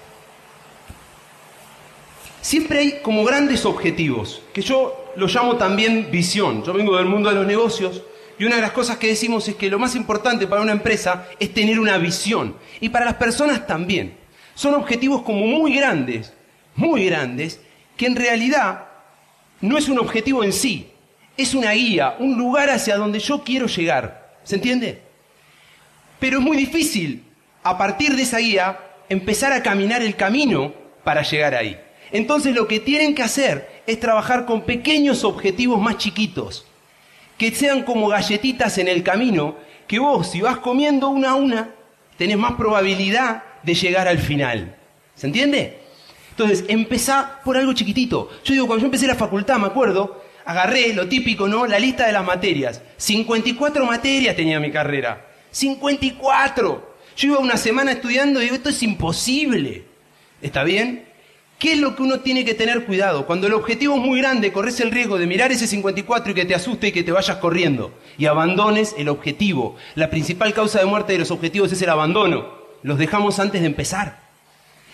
Siempre 2.42 2.80
hay 2.80 3.00
como 3.00 3.24
grandes 3.24 3.64
objetivos, 3.64 4.42
que 4.52 4.60
yo 4.60 5.14
lo 5.16 5.26
llamo 5.26 5.56
también 5.56 6.10
visión. 6.10 6.62
Yo 6.62 6.74
vengo 6.74 6.98
del 6.98 7.06
mundo 7.06 7.30
de 7.30 7.36
los 7.36 7.46
negocios 7.46 8.02
y 8.38 8.44
una 8.44 8.56
de 8.56 8.60
las 8.60 8.72
cosas 8.72 8.98
que 8.98 9.06
decimos 9.06 9.48
es 9.48 9.54
que 9.54 9.70
lo 9.70 9.78
más 9.78 9.96
importante 9.96 10.46
para 10.46 10.60
una 10.60 10.72
empresa 10.72 11.26
es 11.40 11.54
tener 11.54 11.80
una 11.80 11.96
visión. 11.96 12.56
Y 12.82 12.90
para 12.90 13.06
las 13.06 13.14
personas 13.14 13.66
también. 13.66 14.18
Son 14.54 14.74
objetivos 14.74 15.22
como 15.22 15.46
muy 15.46 15.74
grandes, 15.74 16.34
muy 16.76 17.06
grandes, 17.06 17.60
que 17.96 18.04
en 18.04 18.16
realidad 18.16 18.88
no 19.62 19.78
es 19.78 19.88
un 19.88 19.98
objetivo 19.98 20.44
en 20.44 20.52
sí, 20.52 20.90
es 21.34 21.54
una 21.54 21.72
guía, 21.72 22.14
un 22.18 22.36
lugar 22.36 22.68
hacia 22.68 22.98
donde 22.98 23.20
yo 23.20 23.42
quiero 23.42 23.68
llegar. 23.68 24.36
¿Se 24.44 24.56
entiende? 24.56 25.13
Pero 26.18 26.38
es 26.38 26.44
muy 26.44 26.56
difícil, 26.56 27.24
a 27.62 27.76
partir 27.76 28.14
de 28.16 28.22
esa 28.22 28.38
guía, 28.38 28.78
empezar 29.08 29.52
a 29.52 29.62
caminar 29.62 30.02
el 30.02 30.16
camino 30.16 30.72
para 31.02 31.22
llegar 31.22 31.54
ahí. 31.54 31.78
Entonces 32.12 32.54
lo 32.54 32.68
que 32.68 32.80
tienen 32.80 33.14
que 33.14 33.22
hacer 33.22 33.82
es 33.86 34.00
trabajar 34.00 34.46
con 34.46 34.62
pequeños 34.62 35.24
objetivos 35.24 35.80
más 35.80 35.98
chiquitos, 35.98 36.66
que 37.36 37.50
sean 37.54 37.82
como 37.82 38.08
galletitas 38.08 38.78
en 38.78 38.88
el 38.88 39.02
camino, 39.02 39.56
que 39.86 39.98
vos 39.98 40.30
si 40.30 40.40
vas 40.40 40.58
comiendo 40.58 41.08
una 41.08 41.30
a 41.30 41.34
una, 41.34 41.74
tenés 42.16 42.38
más 42.38 42.52
probabilidad 42.52 43.42
de 43.62 43.74
llegar 43.74 44.08
al 44.08 44.18
final. 44.18 44.76
¿Se 45.14 45.26
entiende? 45.26 45.78
Entonces, 46.30 46.64
empezá 46.68 47.40
por 47.44 47.56
algo 47.56 47.72
chiquitito. 47.72 48.28
Yo 48.44 48.54
digo, 48.54 48.66
cuando 48.66 48.82
yo 48.82 48.86
empecé 48.86 49.06
la 49.06 49.14
facultad, 49.14 49.58
me 49.58 49.66
acuerdo, 49.66 50.24
agarré 50.44 50.92
lo 50.92 51.08
típico, 51.08 51.46
¿no? 51.46 51.66
La 51.66 51.78
lista 51.78 52.06
de 52.06 52.12
las 52.12 52.24
materias. 52.24 52.82
54 52.96 53.86
materias 53.86 54.34
tenía 54.34 54.58
mi 54.58 54.70
carrera. 54.70 55.26
54. 55.54 56.94
Yo 57.16 57.28
iba 57.28 57.38
una 57.38 57.56
semana 57.56 57.92
estudiando 57.92 58.40
y 58.40 58.44
digo, 58.44 58.56
esto 58.56 58.70
es 58.70 58.82
imposible. 58.82 59.84
¿Está 60.42 60.64
bien? 60.64 61.08
¿Qué 61.60 61.74
es 61.74 61.78
lo 61.78 61.94
que 61.94 62.02
uno 62.02 62.20
tiene 62.20 62.44
que 62.44 62.54
tener 62.54 62.84
cuidado? 62.84 63.24
Cuando 63.24 63.46
el 63.46 63.54
objetivo 63.54 63.94
es 63.94 64.00
muy 64.00 64.18
grande, 64.18 64.52
corres 64.52 64.80
el 64.80 64.90
riesgo 64.90 65.16
de 65.16 65.26
mirar 65.26 65.52
ese 65.52 65.68
54 65.68 66.32
y 66.32 66.34
que 66.34 66.44
te 66.44 66.56
asuste 66.56 66.88
y 66.88 66.92
que 66.92 67.04
te 67.04 67.12
vayas 67.12 67.36
corriendo 67.36 67.94
y 68.18 68.26
abandones 68.26 68.96
el 68.98 69.08
objetivo. 69.08 69.76
La 69.94 70.10
principal 70.10 70.52
causa 70.52 70.80
de 70.80 70.86
muerte 70.86 71.12
de 71.12 71.20
los 71.20 71.30
objetivos 71.30 71.70
es 71.70 71.80
el 71.80 71.90
abandono. 71.90 72.52
Los 72.82 72.98
dejamos 72.98 73.38
antes 73.38 73.60
de 73.60 73.68
empezar. 73.68 74.23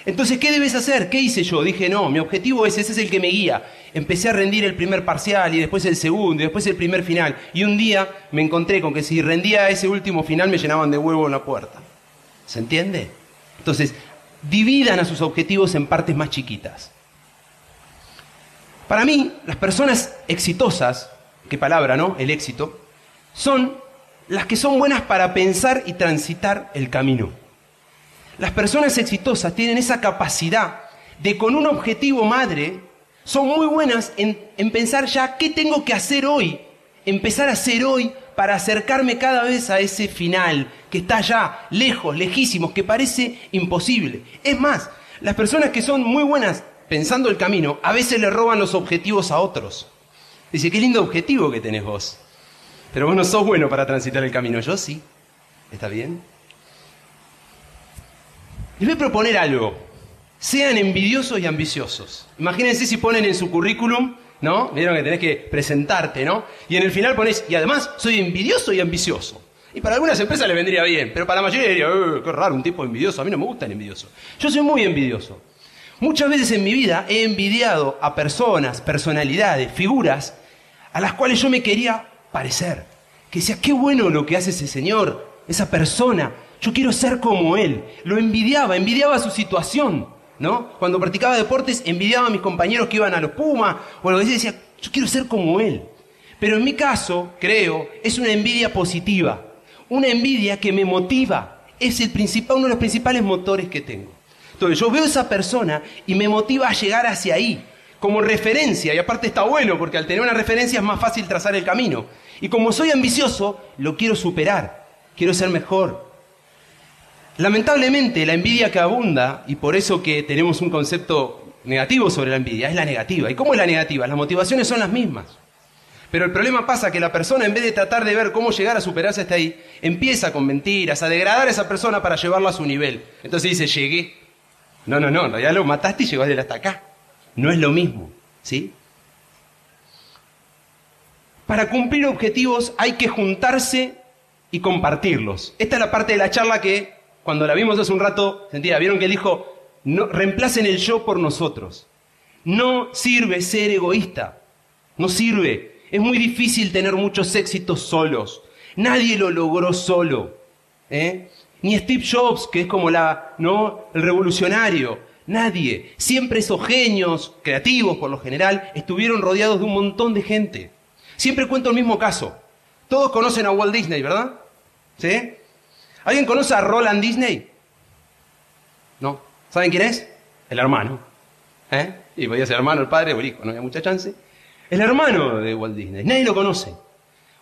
Entonces, 0.07 0.39
¿qué 0.39 0.51
debes 0.51 0.75
hacer? 0.75 1.11
¿Qué 1.11 1.21
hice 1.21 1.43
yo? 1.43 1.63
Dije, 1.63 1.89
no, 1.89 2.09
mi 2.09 2.19
objetivo 2.19 2.65
es, 2.65 2.79
ese 2.79 2.93
es 2.93 2.99
el 2.99 3.11
que 3.11 3.21
me 3.21 3.29
guía. 3.29 3.63
Empecé 3.93 4.31
a 4.31 4.33
rendir 4.33 4.65
el 4.65 4.75
primer 4.75 5.05
parcial 5.05 5.55
y 5.55 5.61
después 5.61 5.85
el 5.85 5.97
segundo 5.97 6.43
y 6.43 6.47
después 6.47 6.67
el 6.67 6.77
primer 6.77 7.03
final. 7.03 7.37
Y 7.53 7.65
un 7.65 7.77
día 7.77 8.09
me 8.33 8.43
encontré 8.43 8.81
con 8.81 8.95
que 8.95 9.03
si 9.03 9.21
rendía 9.21 9.69
ese 9.69 9.89
último 9.89 10.23
final 10.23 10.49
me 10.49 10.59
llenaban 10.59 10.91
de 10.91 10.99
huevo 10.99 11.27
en 11.27 11.33
la 11.33 11.45
puerta. 11.45 11.81
¿Se 12.47 12.59
entiende? 12.59 13.11
Entonces, 13.59 13.95
dividan 14.43 15.01
a 15.01 15.05
sus 15.05 15.21
objetivos 15.21 15.75
en 15.75 15.87
partes 15.87 16.17
más 16.17 16.31
chiquitas. 16.31 16.91
Para 18.89 19.05
mí, 19.05 19.33
las 19.47 19.57
personas 19.57 20.15
exitosas, 20.27 21.11
qué 21.49 21.59
palabra, 21.59 21.97
¿no? 21.97 22.17
El 22.19 22.31
éxito, 22.31 22.81
son 23.35 23.77
las 24.29 24.47
que 24.47 24.57
son 24.57 24.79
buenas 24.79 25.03
para 25.03 25.35
pensar 25.35 25.83
y 25.87 25.93
transitar 25.93 26.71
el 26.75 26.89
camino. 26.89 27.40
Las 28.41 28.53
personas 28.53 28.97
exitosas 28.97 29.55
tienen 29.55 29.77
esa 29.77 30.01
capacidad 30.01 30.81
de 31.19 31.37
con 31.37 31.55
un 31.55 31.67
objetivo 31.67 32.25
madre, 32.25 32.81
son 33.23 33.47
muy 33.49 33.67
buenas 33.67 34.15
en, 34.17 34.71
pensar 34.71 35.05
ya 35.05 35.37
qué 35.37 35.51
tengo 35.51 35.85
que 35.85 35.93
hacer 35.93 36.25
hoy, 36.25 36.59
empezar 37.05 37.51
a 37.51 37.53
hacer 37.53 37.85
hoy 37.85 38.13
para 38.37 38.55
acercarme 38.55 39.19
cada 39.19 39.43
vez 39.43 39.69
a 39.69 39.79
ese 39.79 40.09
final 40.09 40.73
que 40.89 40.99
está 40.99 41.21
ya 41.21 41.67
lejos, 41.69 42.17
lejísimos, 42.17 42.73
que 42.73 42.83
parece 42.83 43.39
imposible. 43.53 44.23
Es 44.43 44.59
más, 44.59 44.89
las 45.21 45.35
personas 45.35 45.69
que 45.69 45.83
son 45.83 46.03
muy 46.03 46.23
buenas 46.23 46.65
pensando 46.89 47.29
el 47.29 47.37
camino, 47.37 47.79
a 47.83 47.93
veces 47.93 48.19
le 48.19 48.31
roban 48.31 48.59
los 48.59 48.75
objetivos 48.75 49.31
a 49.33 49.39
otros. 49.39 49.87
Dice, 50.51 50.71
qué 50.71 50.81
lindo 50.81 51.03
objetivo 51.03 51.51
que 51.51 51.61
tenés 51.61 51.85
vos. 51.85 52.17
Pero 52.95 53.07
vos 53.07 53.15
no 53.15 53.23
sos 53.23 53.45
bueno 53.45 53.69
para 53.69 53.85
transitar 53.85 54.25
el 54.25 54.33
camino, 54.33 54.61
yo 54.61 54.79
sí. 54.79 55.03
¿Está 55.71 55.89
bien? 55.89 56.23
Les 58.81 58.89
voy 58.89 58.95
a 58.95 58.99
proponer 58.99 59.37
algo. 59.37 59.77
Sean 60.39 60.79
envidiosos 60.79 61.39
y 61.39 61.45
ambiciosos. 61.45 62.27
Imagínense 62.39 62.87
si 62.87 62.97
ponen 62.97 63.27
en 63.27 63.35
su 63.35 63.51
currículum, 63.51 64.17
¿no? 64.41 64.71
Vieron 64.71 64.97
que 64.97 65.03
tenés 65.03 65.21
que 65.21 65.37
presentarte, 65.37 66.25
¿no? 66.25 66.45
Y 66.67 66.77
en 66.77 66.85
el 66.85 66.91
final 66.91 67.15
pones, 67.15 67.45
y 67.47 67.55
además 67.57 67.91
soy 67.99 68.19
envidioso 68.19 68.73
y 68.73 68.81
ambicioso. 68.81 69.43
Y 69.75 69.83
para 69.83 69.97
algunas 69.97 70.19
empresas 70.19 70.49
le 70.49 70.55
vendría 70.55 70.83
bien, 70.85 71.11
pero 71.13 71.27
para 71.27 71.43
la 71.43 71.49
mayoría 71.49 71.69
diría, 71.69 71.89
eh, 71.89 72.23
qué 72.25 72.33
raro, 72.33 72.55
un 72.55 72.63
tipo 72.63 72.83
envidioso. 72.83 73.21
A 73.21 73.25
mí 73.27 73.31
no 73.31 73.37
me 73.37 73.45
gusta 73.45 73.67
el 73.67 73.73
envidioso. 73.73 74.09
Yo 74.39 74.51
soy 74.51 74.63
muy 74.63 74.83
envidioso. 74.83 75.43
Muchas 76.01 76.31
veces 76.31 76.51
en 76.53 76.65
mi 76.65 76.73
vida 76.73 77.05
he 77.07 77.25
envidiado 77.25 77.99
a 78.01 78.15
personas, 78.15 78.81
personalidades, 78.81 79.71
figuras, 79.73 80.33
a 80.95 81.03
las 81.03 81.13
cuales 81.13 81.39
yo 81.43 81.51
me 81.51 81.63
quería 81.63 82.09
parecer. 82.33 82.87
Que 83.31 83.41
decía, 83.41 83.59
qué 83.61 83.75
bueno 83.75 84.09
lo 84.09 84.25
que 84.25 84.39
hace 84.39 84.51
ese 84.51 84.67
señor, 84.67 85.29
esa 85.47 85.71
persona, 85.71 86.33
yo 86.61 86.73
quiero 86.73 86.93
ser 86.93 87.21
como 87.21 87.57
él. 87.57 87.85
Lo 88.05 88.19
envidiaba, 88.19 88.77
envidiaba 88.77 89.19
su 89.19 89.31
situación, 89.31 90.09
¿no? 90.39 90.73
Cuando 90.79 91.01
practicaba 91.01 91.37
deportes, 91.37 91.83
envidiaba 91.87 92.27
a 92.27 92.31
mis 92.31 92.41
compañeros 92.41 92.89
que 92.89 92.97
iban 92.97 93.15
a 93.15 93.21
los 93.21 93.33
Pumas, 93.33 93.77
o 94.03 94.11
lo 94.11 94.19
que 94.19 94.27
decía, 94.27 94.55
yo 94.81 94.91
quiero 94.93 95.09
ser 95.09 95.27
como 95.27 95.61
él. 95.61 95.83
Pero 96.39 96.57
en 96.57 96.65
mi 96.65 96.73
caso, 96.73 97.35
creo, 97.39 97.89
es 98.03 98.19
una 98.19 98.33
envidia 98.33 98.73
positiva. 98.73 99.45
Una 99.89 100.09
envidia 100.09 100.59
que 100.59 100.73
me 100.73 100.85
motiva. 100.85 101.63
Es 101.79 102.01
el 102.01 102.11
principal, 102.11 102.57
uno 102.57 102.67
de 102.67 102.71
los 102.71 102.79
principales 102.79 103.23
motores 103.23 103.69
que 103.69 103.81
tengo. 103.81 104.13
Entonces 104.53 104.79
yo 104.79 104.91
veo 104.91 105.05
a 105.05 105.07
esa 105.07 105.29
persona 105.29 105.83
y 106.07 106.15
me 106.15 106.29
motiva 106.29 106.69
a 106.69 106.73
llegar 106.73 107.07
hacia 107.07 107.35
ahí, 107.35 107.65
como 107.99 108.21
referencia. 108.21 108.95
Y 108.95 108.99
aparte 108.99 109.27
está 109.27 109.43
bueno, 109.43 109.79
porque 109.79 109.97
al 109.97 110.07
tener 110.07 110.23
una 110.23 110.35
referencia 110.35 110.79
es 110.79 110.85
más 110.85 111.01
fácil 111.01 111.27
trazar 111.27 111.55
el 111.55 111.65
camino. 111.65 112.07
Y 112.41 112.49
como 112.49 112.73
soy 112.73 112.91
ambicioso, 112.91 113.61
lo 113.79 113.97
quiero 113.97 114.15
superar. 114.15 114.87
Quiero 115.17 115.35
ser 115.35 115.49
mejor, 115.49 116.10
Lamentablemente 117.41 118.27
la 118.27 118.35
envidia 118.35 118.71
que 118.71 118.79
abunda, 118.79 119.45
y 119.47 119.57
por 119.57 119.75
eso 119.75 120.03
que 120.03 120.23
tenemos 120.23 120.61
un 120.61 120.69
concepto 120.69 121.55
negativo 121.65 122.11
sobre 122.11 122.29
la 122.29 122.37
envidia, 122.37 122.69
es 122.69 122.75
la 122.75 122.85
negativa. 122.85 123.31
¿Y 123.31 123.35
cómo 123.35 123.55
es 123.55 123.59
la 123.59 123.65
negativa? 123.65 124.07
Las 124.07 124.17
motivaciones 124.19 124.69
son 124.69 124.79
las 124.79 124.91
mismas. 124.91 125.25
Pero 126.11 126.27
el 126.27 126.33
problema 126.33 126.67
pasa 126.67 126.91
que 126.91 127.01
la 127.01 127.11
persona, 127.13 127.47
en 127.47 127.55
vez 127.55 127.63
de 127.63 127.73
tratar 127.73 128.05
de 128.05 128.15
ver 128.15 128.33
cómo 128.33 128.51
llegar 128.51 128.77
a 128.77 128.83
superarse 128.83 129.23
hasta 129.23 129.37
ahí, 129.37 129.59
empieza 129.81 130.35
con 130.35 130.45
mentiras, 130.45 131.03
a 131.03 131.09
degradar 131.09 131.49
a 131.49 131.51
esa 131.51 131.67
persona 131.67 132.03
para 132.03 132.17
llevarla 132.17 132.51
a 132.51 132.53
su 132.53 132.67
nivel. 132.67 133.05
Entonces 133.23 133.53
dice, 133.53 133.67
llegué, 133.67 134.19
No, 134.85 135.01
no, 135.01 135.11
no, 135.11 135.25
en 135.25 135.31
realidad 135.31 135.55
lo 135.55 135.65
mataste 135.65 136.03
y 136.03 136.07
llegó 136.09 136.25
hasta 136.25 136.55
acá. 136.57 136.83
No 137.37 137.51
es 137.51 137.57
lo 137.57 137.71
mismo, 137.71 138.11
¿sí? 138.43 138.75
Para 141.47 141.71
cumplir 141.71 142.05
objetivos 142.05 142.75
hay 142.77 142.93
que 142.93 143.09
juntarse 143.09 143.95
y 144.51 144.61
compartirlos. 144.61 145.55
Esta 145.59 145.77
es 145.77 145.81
la 145.81 145.91
parte 145.91 146.13
de 146.13 146.19
la 146.19 146.31
charla 146.31 146.61
que, 146.61 147.00
cuando 147.23 147.47
la 147.47 147.55
vimos 147.55 147.79
hace 147.79 147.93
un 147.93 148.01
rato, 148.01 148.49
sentía, 148.51 148.79
vieron 148.79 148.99
que 148.99 149.05
él 149.05 149.11
dijo, 149.11 149.47
no, 149.85 150.07
reemplacen 150.07 150.67
el 150.67 150.79
yo 150.79 151.05
por 151.05 151.19
nosotros. 151.19 151.87
No 152.45 152.89
sirve 152.95 153.41
ser 153.43 153.71
egoísta, 153.71 154.41
no 154.97 155.09
sirve. 155.09 155.81
Es 155.91 156.01
muy 156.01 156.19
difícil 156.19 156.73
tener 156.73 156.95
muchos 156.95 157.35
éxitos 157.35 157.83
solos. 157.83 158.43
Nadie 158.77 159.19
lo 159.19 159.31
logró 159.31 159.73
solo. 159.73 160.37
¿eh? 160.89 161.31
Ni 161.63 161.77
Steve 161.77 162.05
Jobs, 162.11 162.49
que 162.51 162.63
es 162.63 162.67
como 162.67 162.91
la, 162.91 163.35
¿no? 163.39 163.87
el 163.95 164.03
revolucionario. 164.03 164.99
Nadie. 165.27 165.93
Siempre 165.97 166.41
esos 166.41 166.65
genios 166.67 167.35
creativos, 167.43 167.99
por 167.99 168.11
lo 168.11 168.19
general, 168.19 168.71
estuvieron 168.75 169.23
rodeados 169.23 169.59
de 169.59 169.65
un 169.67 169.75
montón 169.75 170.15
de 170.15 170.23
gente. 170.23 170.71
Siempre 171.17 171.47
cuento 171.47 171.71
el 171.71 171.77
mismo 171.77 171.99
caso. 171.99 172.37
Todos 172.89 173.13
conocen 173.13 173.47
a 173.47 173.51
Walt 173.51 173.75
Disney, 173.75 174.03
¿verdad? 174.03 174.41
¿Sí? 174.97 175.35
¿Alguien 176.05 176.27
conoce 176.27 176.55
a 176.55 176.61
Roland 176.61 177.01
Disney? 177.01 177.51
¿No? 179.01 179.21
¿Saben 179.51 179.71
quién 179.71 179.83
es? 179.83 180.09
El 180.49 180.59
hermano. 180.59 180.99
¿Eh? 181.71 181.95
Y 182.17 182.29
podía 182.29 182.47
ser 182.47 182.57
hermano, 182.57 182.83
el 182.83 182.89
padre 182.89 183.15
o 183.15 183.21
el 183.21 183.27
hijo, 183.27 183.41
no 183.45 183.51
había 183.51 183.63
mucha 183.63 183.81
chance. 183.81 184.15
El 184.69 184.81
hermano 184.81 185.39
de 185.39 185.55
Walt 185.55 185.75
Disney. 185.75 186.05
Nadie 186.05 186.25
lo 186.25 186.35
conoce. 186.35 186.73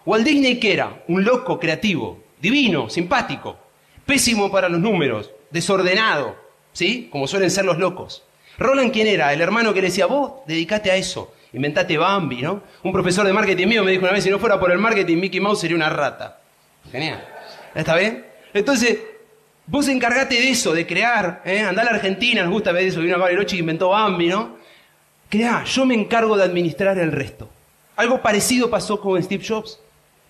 Walt 0.04 0.24
Disney, 0.24 0.58
¿qué 0.58 0.72
era? 0.72 1.02
Un 1.08 1.24
loco 1.24 1.58
creativo, 1.58 2.22
divino, 2.40 2.88
simpático, 2.88 3.58
pésimo 4.06 4.50
para 4.50 4.68
los 4.68 4.80
números, 4.80 5.30
desordenado, 5.50 6.36
¿sí? 6.72 7.08
Como 7.10 7.26
suelen 7.26 7.50
ser 7.50 7.64
los 7.64 7.78
locos. 7.78 8.24
Roland, 8.58 8.92
¿quién 8.92 9.06
era? 9.06 9.32
El 9.32 9.40
hermano 9.40 9.72
que 9.72 9.80
le 9.80 9.88
decía, 9.88 10.06
vos 10.06 10.40
dedicate 10.46 10.90
a 10.90 10.96
eso, 10.96 11.34
inventate 11.52 11.96
Bambi, 11.96 12.42
¿no? 12.42 12.62
Un 12.82 12.92
profesor 12.92 13.26
de 13.26 13.32
marketing 13.32 13.68
mío 13.68 13.84
me 13.84 13.92
dijo 13.92 14.04
una 14.04 14.12
vez, 14.12 14.24
si 14.24 14.30
no 14.30 14.38
fuera 14.38 14.58
por 14.58 14.72
el 14.72 14.78
marketing, 14.78 15.18
Mickey 15.18 15.40
Mouse 15.40 15.60
sería 15.60 15.76
una 15.76 15.90
rata. 15.90 16.40
Genial. 16.90 17.22
¿Está 17.74 17.96
bien? 17.96 18.27
Entonces, 18.55 18.99
vos 19.67 19.88
encargate 19.88 20.35
de 20.35 20.50
eso, 20.50 20.73
de 20.73 20.87
crear, 20.87 21.43
¿eh? 21.45 21.61
Andá 21.61 21.83
a 21.83 21.85
la 21.87 21.90
Argentina, 21.93 22.43
nos 22.43 22.52
gusta 22.52 22.73
ver 22.73 22.87
eso, 22.87 23.00
vino 23.00 23.17
a 23.17 23.19
Bariloche 23.19 23.57
y 23.57 23.61
inventó 23.61 23.90
Bambi, 23.90 24.28
¿no? 24.28 24.57
Creá, 25.28 25.64
yo 25.64 25.85
me 25.85 25.95
encargo 25.95 26.37
de 26.37 26.45
administrar 26.45 26.99
el 26.99 27.12
resto. 27.12 27.49
Algo 27.97 28.23
parecido 28.23 28.71
pasó 28.71 29.00
con 29.00 29.23
Steve 29.23 29.45
Jobs. 29.47 29.78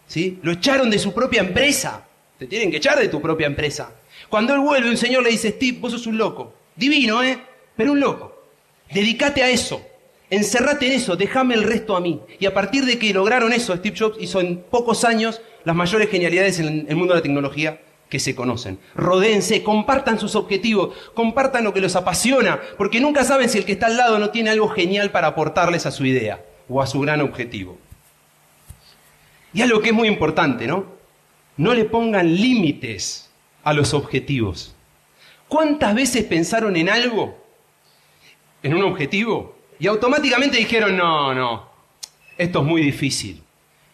¿Sí? 0.07 0.39
Lo 0.43 0.53
echaron 0.53 0.91
de 0.91 0.99
su 0.99 1.13
propia 1.13 1.43
empresa. 1.43 2.05
Te 2.39 2.47
tienen 2.47 2.71
que 2.71 2.79
echar 2.79 2.99
de 2.99 3.09
tu 3.09 3.21
propia 3.21 3.47
empresa. 3.47 3.93
Cuando 4.29 4.55
él 4.55 4.61
vuelve, 4.61 4.89
un 4.89 4.97
señor 4.97 5.23
le 5.23 5.31
dice, 5.31 5.51
Steve, 5.51 5.79
vos 5.79 5.93
sos 5.93 6.07
un 6.07 6.17
loco. 6.17 6.55
Divino, 6.75 7.23
¿eh? 7.23 7.39
Pero 7.77 7.93
un 7.93 8.01
loco. 8.01 8.43
Dedicate 8.91 9.43
a 9.43 9.51
eso. 9.51 9.83
Encerrate 10.31 10.87
en 10.87 10.93
eso, 10.93 11.17
déjame 11.17 11.55
el 11.55 11.63
resto 11.63 11.95
a 11.97 12.01
mí. 12.01 12.21
Y 12.39 12.47
a 12.47 12.55
partir 12.55 12.85
de 12.85 12.99
que 12.99 13.13
lograron 13.13 13.53
eso, 13.53 13.77
Steve 13.77 13.97
Jobs 13.97 14.17
hizo 14.21 14.41
en 14.41 14.63
pocos 14.63 15.05
años 15.05 15.41
las 15.65 15.77
mayores 15.77 16.11
genialidades 16.11 16.59
en 16.59 16.87
el 16.89 16.97
mundo 16.97 17.15
de 17.15 17.21
la 17.21 17.23
tecnología 17.23 17.81
que 18.09 18.19
se 18.19 18.35
conocen. 18.35 18.79
Rodéense, 18.95 19.63
compartan 19.63 20.19
sus 20.19 20.35
objetivos, 20.35 20.97
compartan 21.15 21.65
lo 21.65 21.75
que 21.75 21.81
los 21.81 21.97
apasiona, 21.97 22.61
porque 22.77 23.01
nunca 23.01 23.25
saben 23.25 23.49
si 23.49 23.59
el 23.59 23.65
que 23.65 23.73
está 23.73 23.87
al 23.87 23.97
lado 23.97 24.19
no 24.19 24.31
tiene 24.31 24.51
algo 24.51 24.69
genial 24.69 25.11
para 25.11 25.29
aportarles 25.29 25.87
a 25.87 25.91
su 25.91 26.07
idea 26.07 26.45
o 26.69 26.81
a 26.83 26.87
su 26.87 27.01
gran 27.01 27.21
objetivo. 27.21 27.79
Y 29.53 29.63
algo 29.63 29.81
que 29.81 29.89
es 29.89 29.95
muy 29.95 30.09
importante, 30.09 30.67
¿no? 30.67 30.87
No 31.57 31.75
le 31.75 31.85
pongan 31.85 32.35
límites 32.35 33.31
a 33.65 33.73
los 33.73 33.95
objetivos. 33.95 34.75
¿Cuántas 35.49 35.95
veces 35.95 36.25
pensaron 36.25 36.77
en 36.77 36.89
algo, 36.89 37.39
en 38.63 38.75
un 38.75 38.83
objetivo, 38.83 39.57
y 39.79 39.87
automáticamente 39.87 40.59
dijeron, 40.59 40.97
no, 40.97 41.35
no, 41.35 41.71
esto 42.37 42.61
es 42.61 42.65
muy 42.65 42.83
difícil, 42.83 43.43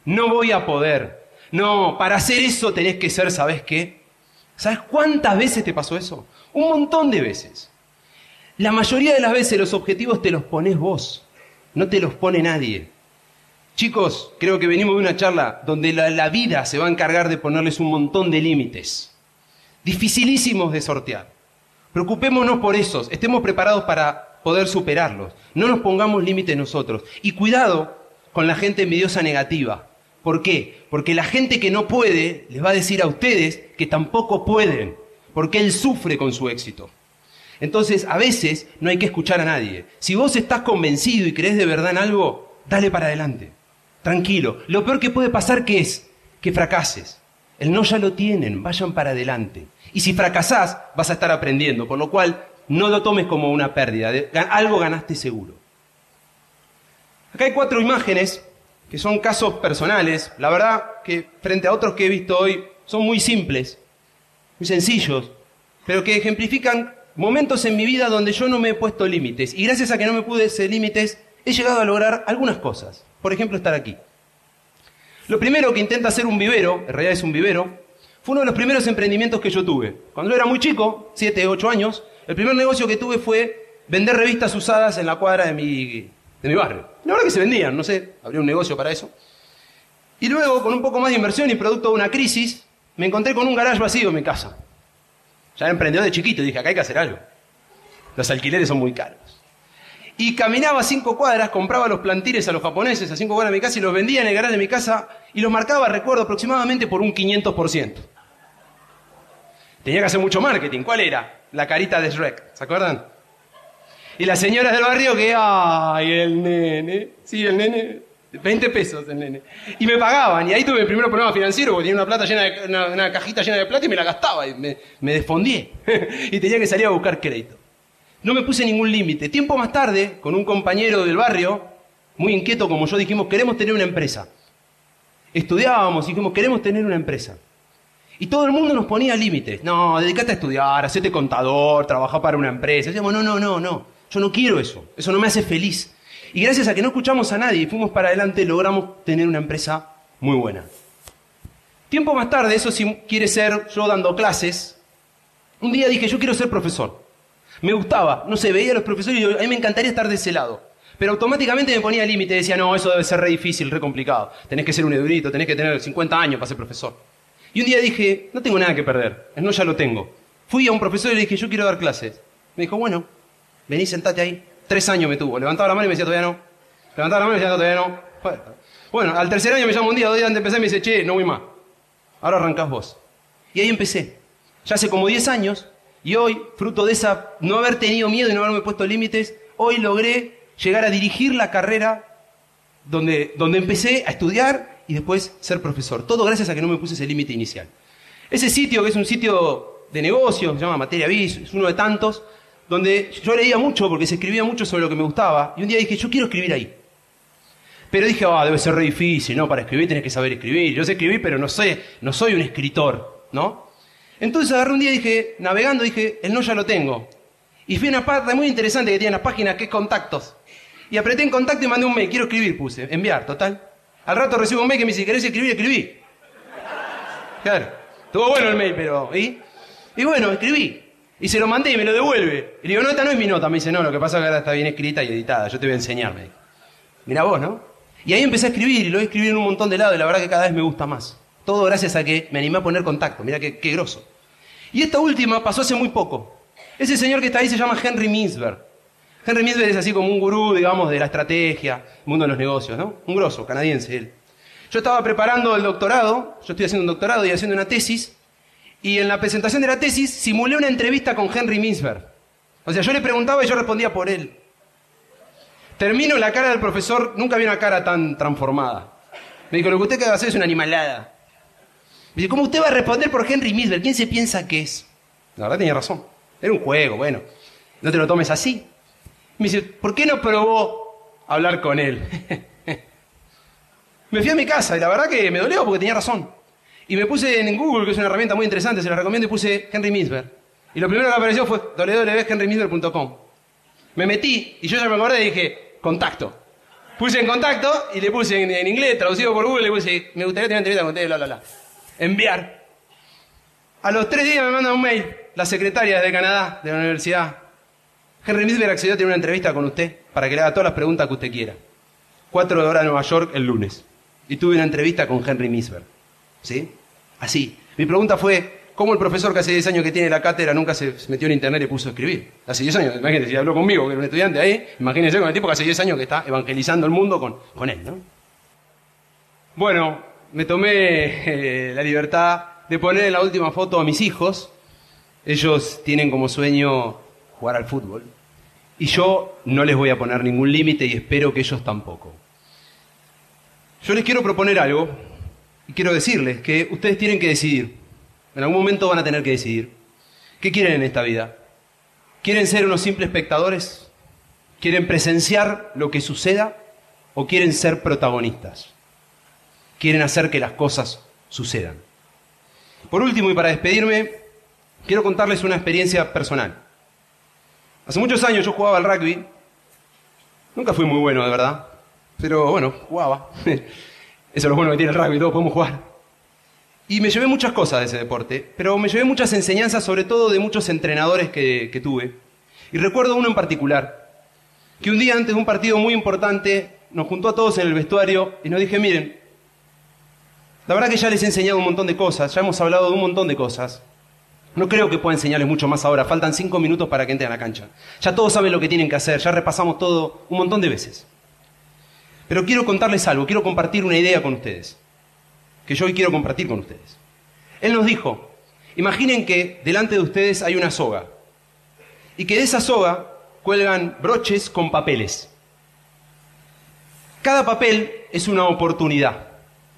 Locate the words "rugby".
368.84-369.24, 374.98-375.18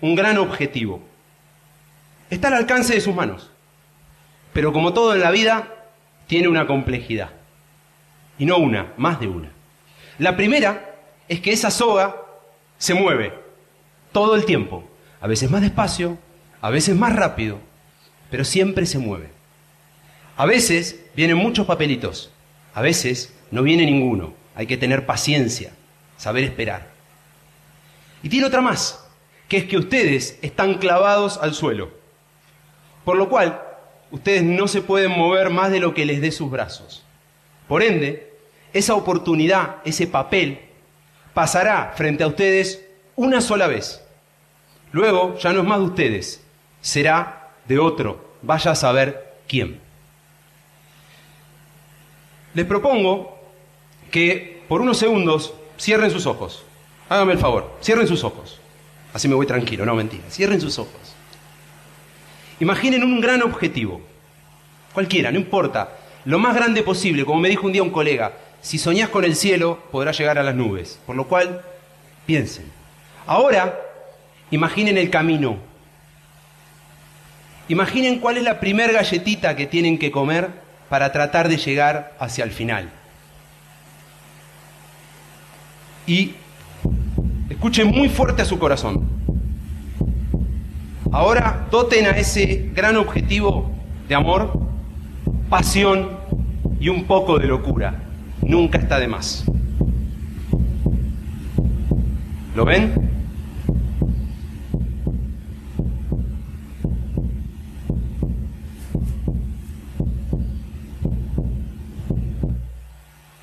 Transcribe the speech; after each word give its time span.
un 0.00 0.16
gran 0.16 0.38
objetivo. 0.38 1.00
Está 2.28 2.48
al 2.48 2.54
alcance 2.54 2.94
de 2.94 3.00
sus 3.00 3.14
manos, 3.14 3.50
pero 4.52 4.72
como 4.72 4.92
todo 4.92 5.14
en 5.14 5.20
la 5.20 5.30
vida, 5.30 5.72
tiene 6.26 6.48
una 6.48 6.66
complejidad. 6.66 7.30
Y 8.38 8.46
no 8.46 8.58
una, 8.58 8.92
más 8.96 9.20
de 9.20 9.28
una. 9.28 9.50
La 10.18 10.36
primera 10.36 10.96
es 11.28 11.40
que 11.40 11.52
esa 11.52 11.70
soga 11.70 12.25
se 12.78 12.94
mueve 12.94 13.34
todo 14.12 14.34
el 14.34 14.44
tiempo 14.44 14.84
a 15.20 15.26
veces 15.26 15.50
más 15.50 15.62
despacio, 15.62 16.18
a 16.60 16.70
veces 16.70 16.94
más 16.94 17.14
rápido, 17.14 17.58
pero 18.30 18.44
siempre 18.44 18.86
se 18.86 18.98
mueve. 18.98 19.30
A 20.36 20.46
veces 20.46 21.00
vienen 21.14 21.36
muchos 21.36 21.66
papelitos, 21.66 22.30
a 22.74 22.82
veces 22.82 23.32
no 23.50 23.62
viene 23.62 23.86
ninguno. 23.86 24.34
Hay 24.54 24.66
que 24.66 24.76
tener 24.76 25.06
paciencia, 25.06 25.72
saber 26.16 26.44
esperar. 26.44 26.88
Y 28.22 28.28
tiene 28.28 28.46
otra 28.46 28.60
más, 28.60 29.04
que 29.48 29.58
es 29.58 29.64
que 29.64 29.78
ustedes 29.78 30.38
están 30.42 30.74
clavados 30.74 31.38
al 31.38 31.54
suelo, 31.54 31.90
por 33.04 33.16
lo 33.16 33.28
cual 33.28 33.62
ustedes 34.10 34.42
no 34.42 34.68
se 34.68 34.82
pueden 34.82 35.12
mover 35.12 35.50
más 35.50 35.70
de 35.70 35.80
lo 35.80 35.94
que 35.94 36.06
les 36.06 36.20
dé 36.20 36.32
sus 36.32 36.50
brazos. 36.50 37.04
Por 37.68 37.82
ende, 37.82 38.32
esa 38.72 38.94
oportunidad, 38.94 39.76
ese 39.84 40.06
papel, 40.06 40.60
pasará 41.36 41.92
frente 41.94 42.24
a 42.24 42.28
ustedes 42.28 42.82
una 43.14 43.42
sola 43.42 43.66
vez. 43.66 44.02
Luego 44.90 45.36
ya 45.36 45.52
no 45.52 45.60
es 45.60 45.66
más 45.66 45.80
de 45.80 45.84
ustedes, 45.84 46.42
será 46.80 47.50
de 47.68 47.78
otro. 47.78 48.30
Vaya 48.40 48.70
a 48.70 48.74
saber 48.74 49.34
quién. 49.46 49.78
les 52.54 52.64
propongo 52.64 53.38
que 54.10 54.62
por 54.66 54.80
unos 54.80 54.96
segundos 54.96 55.52
cierren 55.78 56.10
sus 56.10 56.24
ojos. 56.24 56.64
Háganme 57.10 57.34
el 57.34 57.38
favor, 57.38 57.70
cierren 57.82 58.08
sus 58.08 58.24
ojos. 58.24 58.58
Así 59.12 59.28
me 59.28 59.34
voy 59.34 59.44
tranquilo, 59.44 59.84
no 59.84 59.94
mentira. 59.94 60.24
Cierren 60.30 60.62
sus 60.62 60.78
ojos. 60.78 61.14
Imaginen 62.60 63.04
un 63.04 63.20
gran 63.20 63.42
objetivo. 63.42 64.00
Cualquiera, 64.94 65.30
no 65.30 65.38
importa. 65.38 65.98
Lo 66.24 66.38
más 66.38 66.56
grande 66.56 66.82
posible, 66.82 67.26
como 67.26 67.40
me 67.40 67.50
dijo 67.50 67.66
un 67.66 67.74
día 67.74 67.82
un 67.82 67.90
colega, 67.90 68.32
si 68.66 68.78
soñás 68.78 69.10
con 69.10 69.24
el 69.24 69.36
cielo, 69.36 69.78
podrás 69.92 70.18
llegar 70.18 70.38
a 70.38 70.42
las 70.42 70.56
nubes. 70.56 70.98
Por 71.06 71.14
lo 71.14 71.28
cual, 71.28 71.62
piensen. 72.26 72.64
Ahora, 73.24 73.80
imaginen 74.50 74.98
el 74.98 75.08
camino. 75.08 75.58
Imaginen 77.68 78.18
cuál 78.18 78.38
es 78.38 78.42
la 78.42 78.58
primer 78.58 78.92
galletita 78.92 79.54
que 79.54 79.68
tienen 79.68 80.00
que 80.00 80.10
comer 80.10 80.50
para 80.88 81.12
tratar 81.12 81.48
de 81.48 81.58
llegar 81.58 82.16
hacia 82.18 82.42
el 82.42 82.50
final. 82.50 82.90
Y 86.08 86.34
escuchen 87.48 87.86
muy 87.86 88.08
fuerte 88.08 88.42
a 88.42 88.46
su 88.46 88.58
corazón. 88.58 89.08
Ahora 91.12 91.68
doten 91.70 92.06
a 92.06 92.10
ese 92.10 92.72
gran 92.74 92.96
objetivo 92.96 93.70
de 94.08 94.16
amor, 94.16 94.58
pasión 95.48 96.18
y 96.80 96.88
un 96.88 97.04
poco 97.04 97.38
de 97.38 97.46
locura. 97.46 98.05
Nunca 98.42 98.78
está 98.78 98.98
de 98.98 99.08
más. 99.08 99.44
¿Lo 102.54 102.64
ven? 102.64 103.06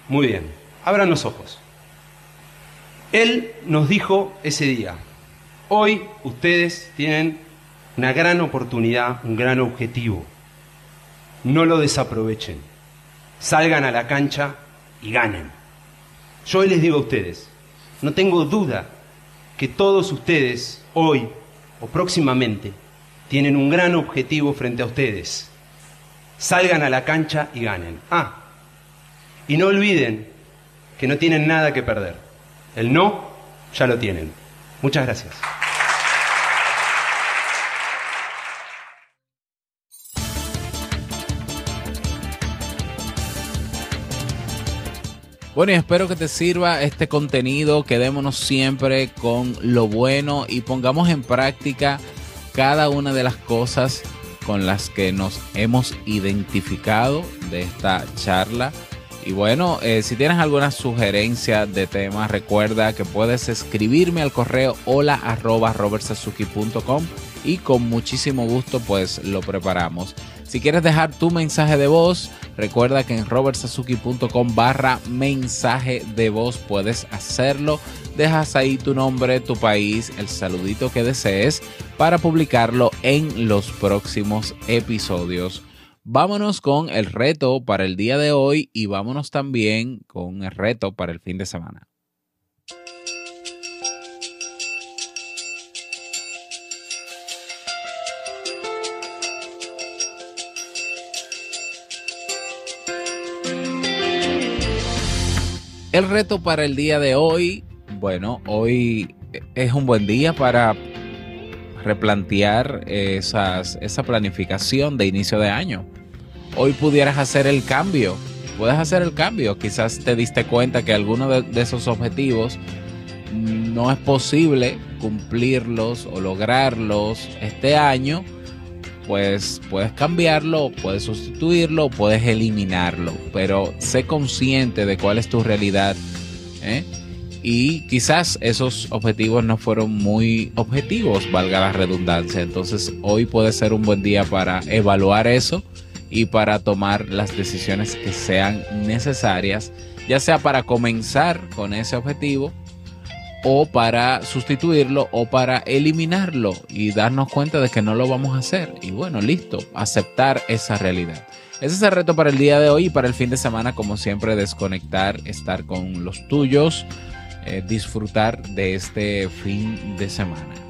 Muy 0.10 0.28
bien, 0.28 0.44
abran 0.86 1.10
los 1.10 1.26
ojos. 1.26 1.60
Él 3.12 3.52
nos 3.66 3.90
dijo 3.90 4.34
ese 4.44 4.66
día, 4.66 4.96
hoy 5.70 6.04
ustedes 6.24 6.92
tienen 6.98 7.40
una 7.98 8.14
gran 8.14 8.42
oportunidad, 8.42 9.24
un 9.24 9.36
gran 9.36 9.60
objetivo. 9.60 10.26
No 11.44 11.66
lo 11.66 11.78
desaprovechen. 11.78 12.58
Salgan 13.40 13.84
a 13.84 13.92
la 13.92 14.08
cancha 14.08 14.56
y 15.04 15.12
ganen. 15.12 15.52
Yo 16.46 16.64
les 16.64 16.82
digo 16.82 16.98
a 16.98 17.02
ustedes, 17.02 17.48
no 18.02 18.14
tengo 18.14 18.46
duda 18.46 18.90
que 19.58 19.68
todos 19.68 20.12
ustedes 20.12 20.84
hoy 20.94 21.28
o 21.80 21.88
próximamente 21.88 22.74
tienen 23.30 23.56
un 23.56 23.70
gran 23.70 23.96
objetivo 23.96 24.54
frente 24.54 24.82
a 24.82 24.86
ustedes. 24.86 25.50
Salgan 26.38 26.82
a 26.82 26.90
la 26.90 27.06
cancha 27.06 27.50
y 27.54 27.64
ganen. 27.64 28.00
Ah, 28.10 28.38
y 29.48 29.58
no 29.58 29.68
olviden 29.68 30.28
que 31.00 31.08
no 31.08 31.18
tienen 31.18 31.48
nada 31.48 31.74
que 31.74 31.84
perder. 31.84 32.16
El 32.76 32.92
no 32.92 33.30
ya 33.74 33.88
lo 33.88 33.98
tienen. 33.98 34.32
Muchas 34.82 35.06
gracias. 35.06 35.63
Bueno, 45.56 45.72
y 45.72 45.76
espero 45.76 46.08
que 46.08 46.16
te 46.16 46.28
sirva 46.28 46.82
este 46.82 47.08
contenido. 47.08 47.84
Quedémonos 47.84 48.38
siempre 48.38 49.12
con 49.22 49.56
lo 49.62 49.88
bueno 49.88 50.46
y 50.50 50.62
pongamos 50.62 51.10
en 51.10 51.22
práctica 51.22 52.00
cada 52.54 52.90
una 52.90 53.14
de 53.14 53.24
las 53.24 53.36
cosas 53.36 54.02
con 54.48 54.66
las 54.66 54.90
que 54.90 55.12
nos 55.12 55.40
hemos 55.54 55.96
identificado 56.08 57.24
de 57.52 57.62
esta 57.62 58.04
charla. 58.16 58.74
Y 59.26 59.32
bueno, 59.32 59.78
eh, 59.84 60.02
si 60.02 60.16
tienes 60.16 60.40
alguna 60.40 60.72
sugerencia 60.72 61.68
de 61.68 61.86
temas, 61.86 62.32
recuerda 62.32 62.94
que 62.94 63.06
puedes 63.06 63.48
escribirme 63.48 64.24
al 64.24 64.34
correo 64.34 64.76
hola 64.86 65.16
arroba 65.16 65.74
y 67.46 67.58
con 67.58 67.82
muchísimo 67.90 68.48
gusto 68.48 68.80
pues 68.80 69.24
lo 69.24 69.42
preparamos. 69.42 70.16
Si 70.54 70.62
quieres 70.62 70.84
dejar 70.84 71.12
tu 71.12 71.32
mensaje 71.32 71.78
de 71.78 71.88
voz, 71.88 72.30
recuerda 72.56 73.04
que 73.04 73.18
en 73.18 73.26
robertsazuki.com 73.26 74.54
barra 74.54 75.00
mensaje 75.10 76.04
de 76.16 76.30
voz 76.30 76.60
puedes 76.60 77.08
hacerlo. 77.10 77.80
Dejas 78.18 78.56
ahí 78.56 78.78
tu 78.78 78.94
nombre, 78.94 79.40
tu 79.40 79.56
país, 79.56 80.14
el 80.20 80.28
saludito 80.28 80.92
que 80.92 81.02
desees 81.02 81.64
para 81.98 82.20
publicarlo 82.20 82.92
en 83.02 83.48
los 83.48 83.72
próximos 83.72 84.54
episodios. 84.68 85.64
Vámonos 86.04 86.62
con 86.62 86.92
el 86.92 87.08
reto 87.08 87.66
para 87.66 87.86
el 87.86 87.96
día 87.96 88.20
de 88.20 88.32
hoy 88.32 88.70
y 88.74 88.86
vámonos 88.86 89.32
también 89.32 90.02
con 90.06 90.44
el 90.44 90.52
reto 90.52 90.94
para 90.94 91.12
el 91.12 91.20
fin 91.20 91.40
de 91.40 91.48
semana. 91.48 91.88
El 105.94 106.10
reto 106.10 106.42
para 106.42 106.66
el 106.66 106.76
día 106.76 106.98
de 106.98 107.14
hoy, 107.14 107.64
bueno, 108.00 108.42
hoy 108.48 109.16
es 109.54 109.74
un 109.74 109.86
buen 109.86 110.08
día 110.08 110.34
para 110.34 110.76
replantear 111.84 112.84
esa 112.88 114.04
planificación 114.04 114.98
de 114.98 115.06
inicio 115.06 115.38
de 115.38 115.50
año. 115.50 115.86
Hoy 116.58 116.74
pudieras 116.74 117.20
hacer 117.20 117.46
el 117.46 117.64
cambio, 117.64 118.18
puedes 118.58 118.76
hacer 118.76 119.04
el 119.04 119.14
cambio. 119.14 119.60
Quizás 119.60 120.00
te 120.00 120.16
diste 120.16 120.46
cuenta 120.46 120.82
que 120.82 120.96
alguno 120.96 121.30
de 121.30 121.62
esos 121.62 121.88
objetivos 121.88 122.58
no 123.32 123.92
es 123.92 123.98
posible 124.00 124.80
cumplirlos 125.00 126.08
o 126.12 126.20
lograrlos 126.20 127.30
este 127.40 127.76
año 127.76 128.26
pues 129.08 129.62
puedes 129.70 129.92
cambiarlo, 129.94 130.72
puedes 130.82 131.04
sustituirlo, 131.04 131.90
puedes 131.90 132.24
eliminarlo, 132.24 133.14
pero 133.32 133.74
sé 133.80 134.06
consciente 134.06 134.86
de 134.86 134.98
cuál 134.98 135.18
es 135.18 135.30
tu 135.30 135.44
realidad. 135.44 135.96
¿eh? 136.62 136.84
Y 137.44 137.86
quizás 137.88 138.38
esos 138.42 138.88
objetivos 138.90 139.44
no 139.44 139.58
fueron 139.58 139.92
muy 139.92 140.52
objetivos, 140.56 141.30
valga 141.32 141.60
la 141.60 141.74
redundancia. 141.74 142.42
Entonces 142.42 142.94
hoy 143.02 143.26
puede 143.26 143.52
ser 143.52 143.74
un 143.74 143.82
buen 143.82 144.02
día 144.02 144.24
para 144.24 144.62
evaluar 144.68 145.28
eso 145.28 145.62
y 146.10 146.26
para 146.26 146.60
tomar 146.60 147.10
las 147.10 147.36
decisiones 147.36 147.96
que 147.96 148.14
sean 148.14 148.64
necesarias, 148.86 149.72
ya 150.08 150.20
sea 150.20 150.38
para 150.38 150.64
comenzar 150.64 151.42
con 151.56 151.74
ese 151.74 151.98
objetivo 151.98 152.54
o 153.44 153.66
para 153.66 154.24
sustituirlo 154.24 155.10
o 155.12 155.26
para 155.26 155.58
eliminarlo 155.60 156.54
y 156.70 156.92
darnos 156.92 157.30
cuenta 157.30 157.60
de 157.60 157.70
que 157.70 157.82
no 157.82 157.96
lo 157.96 158.08
vamos 158.08 158.36
a 158.36 158.40
hacer. 158.40 158.74
Y 158.82 158.92
bueno, 158.92 159.22
listo, 159.22 159.60
aceptar 159.74 160.42
esa 160.48 160.78
realidad. 160.78 161.28
Ese 161.62 161.76
es 161.76 161.82
el 161.82 161.92
reto 161.92 162.16
para 162.16 162.30
el 162.30 162.38
día 162.38 162.60
de 162.60 162.70
hoy 162.70 162.86
y 162.86 162.90
para 162.90 163.08
el 163.08 163.14
fin 163.14 163.30
de 163.30 163.38
semana, 163.38 163.74
como 163.76 163.98
siempre, 163.98 164.36
desconectar, 164.36 165.20
estar 165.26 165.66
con 165.66 166.04
los 166.04 166.28
tuyos, 166.28 166.86
eh, 167.46 167.64
disfrutar 167.66 168.42
de 168.50 168.76
este 168.76 169.30
fin 169.30 169.96
de 169.98 170.10
semana. 170.10 170.63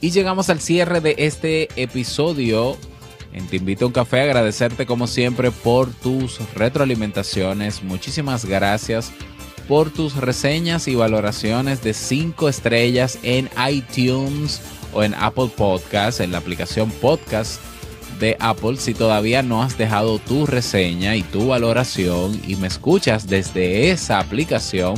Y 0.00 0.10
llegamos 0.10 0.48
al 0.48 0.60
cierre 0.60 1.00
de 1.00 1.14
este 1.18 1.68
episodio. 1.76 2.78
En 3.32 3.46
Te 3.46 3.56
invito 3.56 3.84
a 3.84 3.88
un 3.88 3.92
café, 3.92 4.22
agradecerte 4.22 4.86
como 4.86 5.06
siempre 5.06 5.50
por 5.50 5.92
tus 5.92 6.40
retroalimentaciones. 6.54 7.82
Muchísimas 7.82 8.46
gracias 8.46 9.12
por 9.68 9.90
tus 9.90 10.16
reseñas 10.16 10.88
y 10.88 10.94
valoraciones 10.94 11.82
de 11.82 11.92
5 11.92 12.48
estrellas 12.48 13.18
en 13.22 13.50
iTunes 13.70 14.62
o 14.94 15.04
en 15.04 15.14
Apple 15.14 15.50
Podcast, 15.54 16.20
en 16.20 16.32
la 16.32 16.38
aplicación 16.38 16.90
podcast 16.90 17.60
de 18.18 18.36
Apple. 18.40 18.78
Si 18.78 18.94
todavía 18.94 19.42
no 19.42 19.62
has 19.62 19.76
dejado 19.76 20.18
tu 20.18 20.46
reseña 20.46 21.14
y 21.14 21.22
tu 21.22 21.48
valoración 21.48 22.40
y 22.48 22.56
me 22.56 22.68
escuchas 22.68 23.28
desde 23.28 23.90
esa 23.90 24.18
aplicación, 24.18 24.94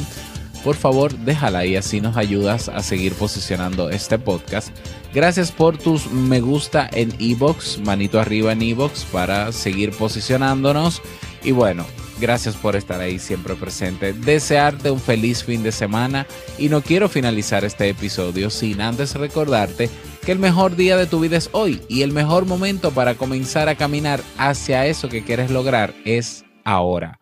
por 0.62 0.76
favor 0.76 1.16
déjala 1.18 1.66
y 1.66 1.76
así 1.76 2.00
nos 2.00 2.16
ayudas 2.16 2.68
a 2.68 2.82
seguir 2.82 3.14
posicionando 3.14 3.90
este 3.90 4.18
podcast. 4.18 4.70
Gracias 5.14 5.52
por 5.52 5.76
tus 5.76 6.10
me 6.10 6.40
gusta 6.40 6.88
en 6.92 7.12
ebox, 7.18 7.78
manito 7.80 8.20
arriba 8.20 8.52
en 8.52 8.62
ebox 8.62 9.04
para 9.04 9.52
seguir 9.52 9.90
posicionándonos. 9.90 11.02
Y 11.44 11.50
bueno, 11.50 11.84
gracias 12.20 12.54
por 12.56 12.76
estar 12.76 13.00
ahí 13.00 13.18
siempre 13.18 13.54
presente. 13.54 14.12
Desearte 14.12 14.90
un 14.90 15.00
feliz 15.00 15.44
fin 15.44 15.62
de 15.62 15.72
semana 15.72 16.26
y 16.58 16.68
no 16.68 16.80
quiero 16.80 17.08
finalizar 17.08 17.64
este 17.64 17.88
episodio 17.88 18.48
sin 18.48 18.80
antes 18.80 19.14
recordarte 19.14 19.90
que 20.24 20.32
el 20.32 20.38
mejor 20.38 20.76
día 20.76 20.96
de 20.96 21.06
tu 21.06 21.20
vida 21.20 21.36
es 21.36 21.50
hoy 21.52 21.82
y 21.88 22.02
el 22.02 22.12
mejor 22.12 22.46
momento 22.46 22.92
para 22.92 23.16
comenzar 23.16 23.68
a 23.68 23.74
caminar 23.74 24.20
hacia 24.38 24.86
eso 24.86 25.08
que 25.08 25.24
quieres 25.24 25.50
lograr 25.50 25.94
es 26.04 26.44
ahora. 26.64 27.21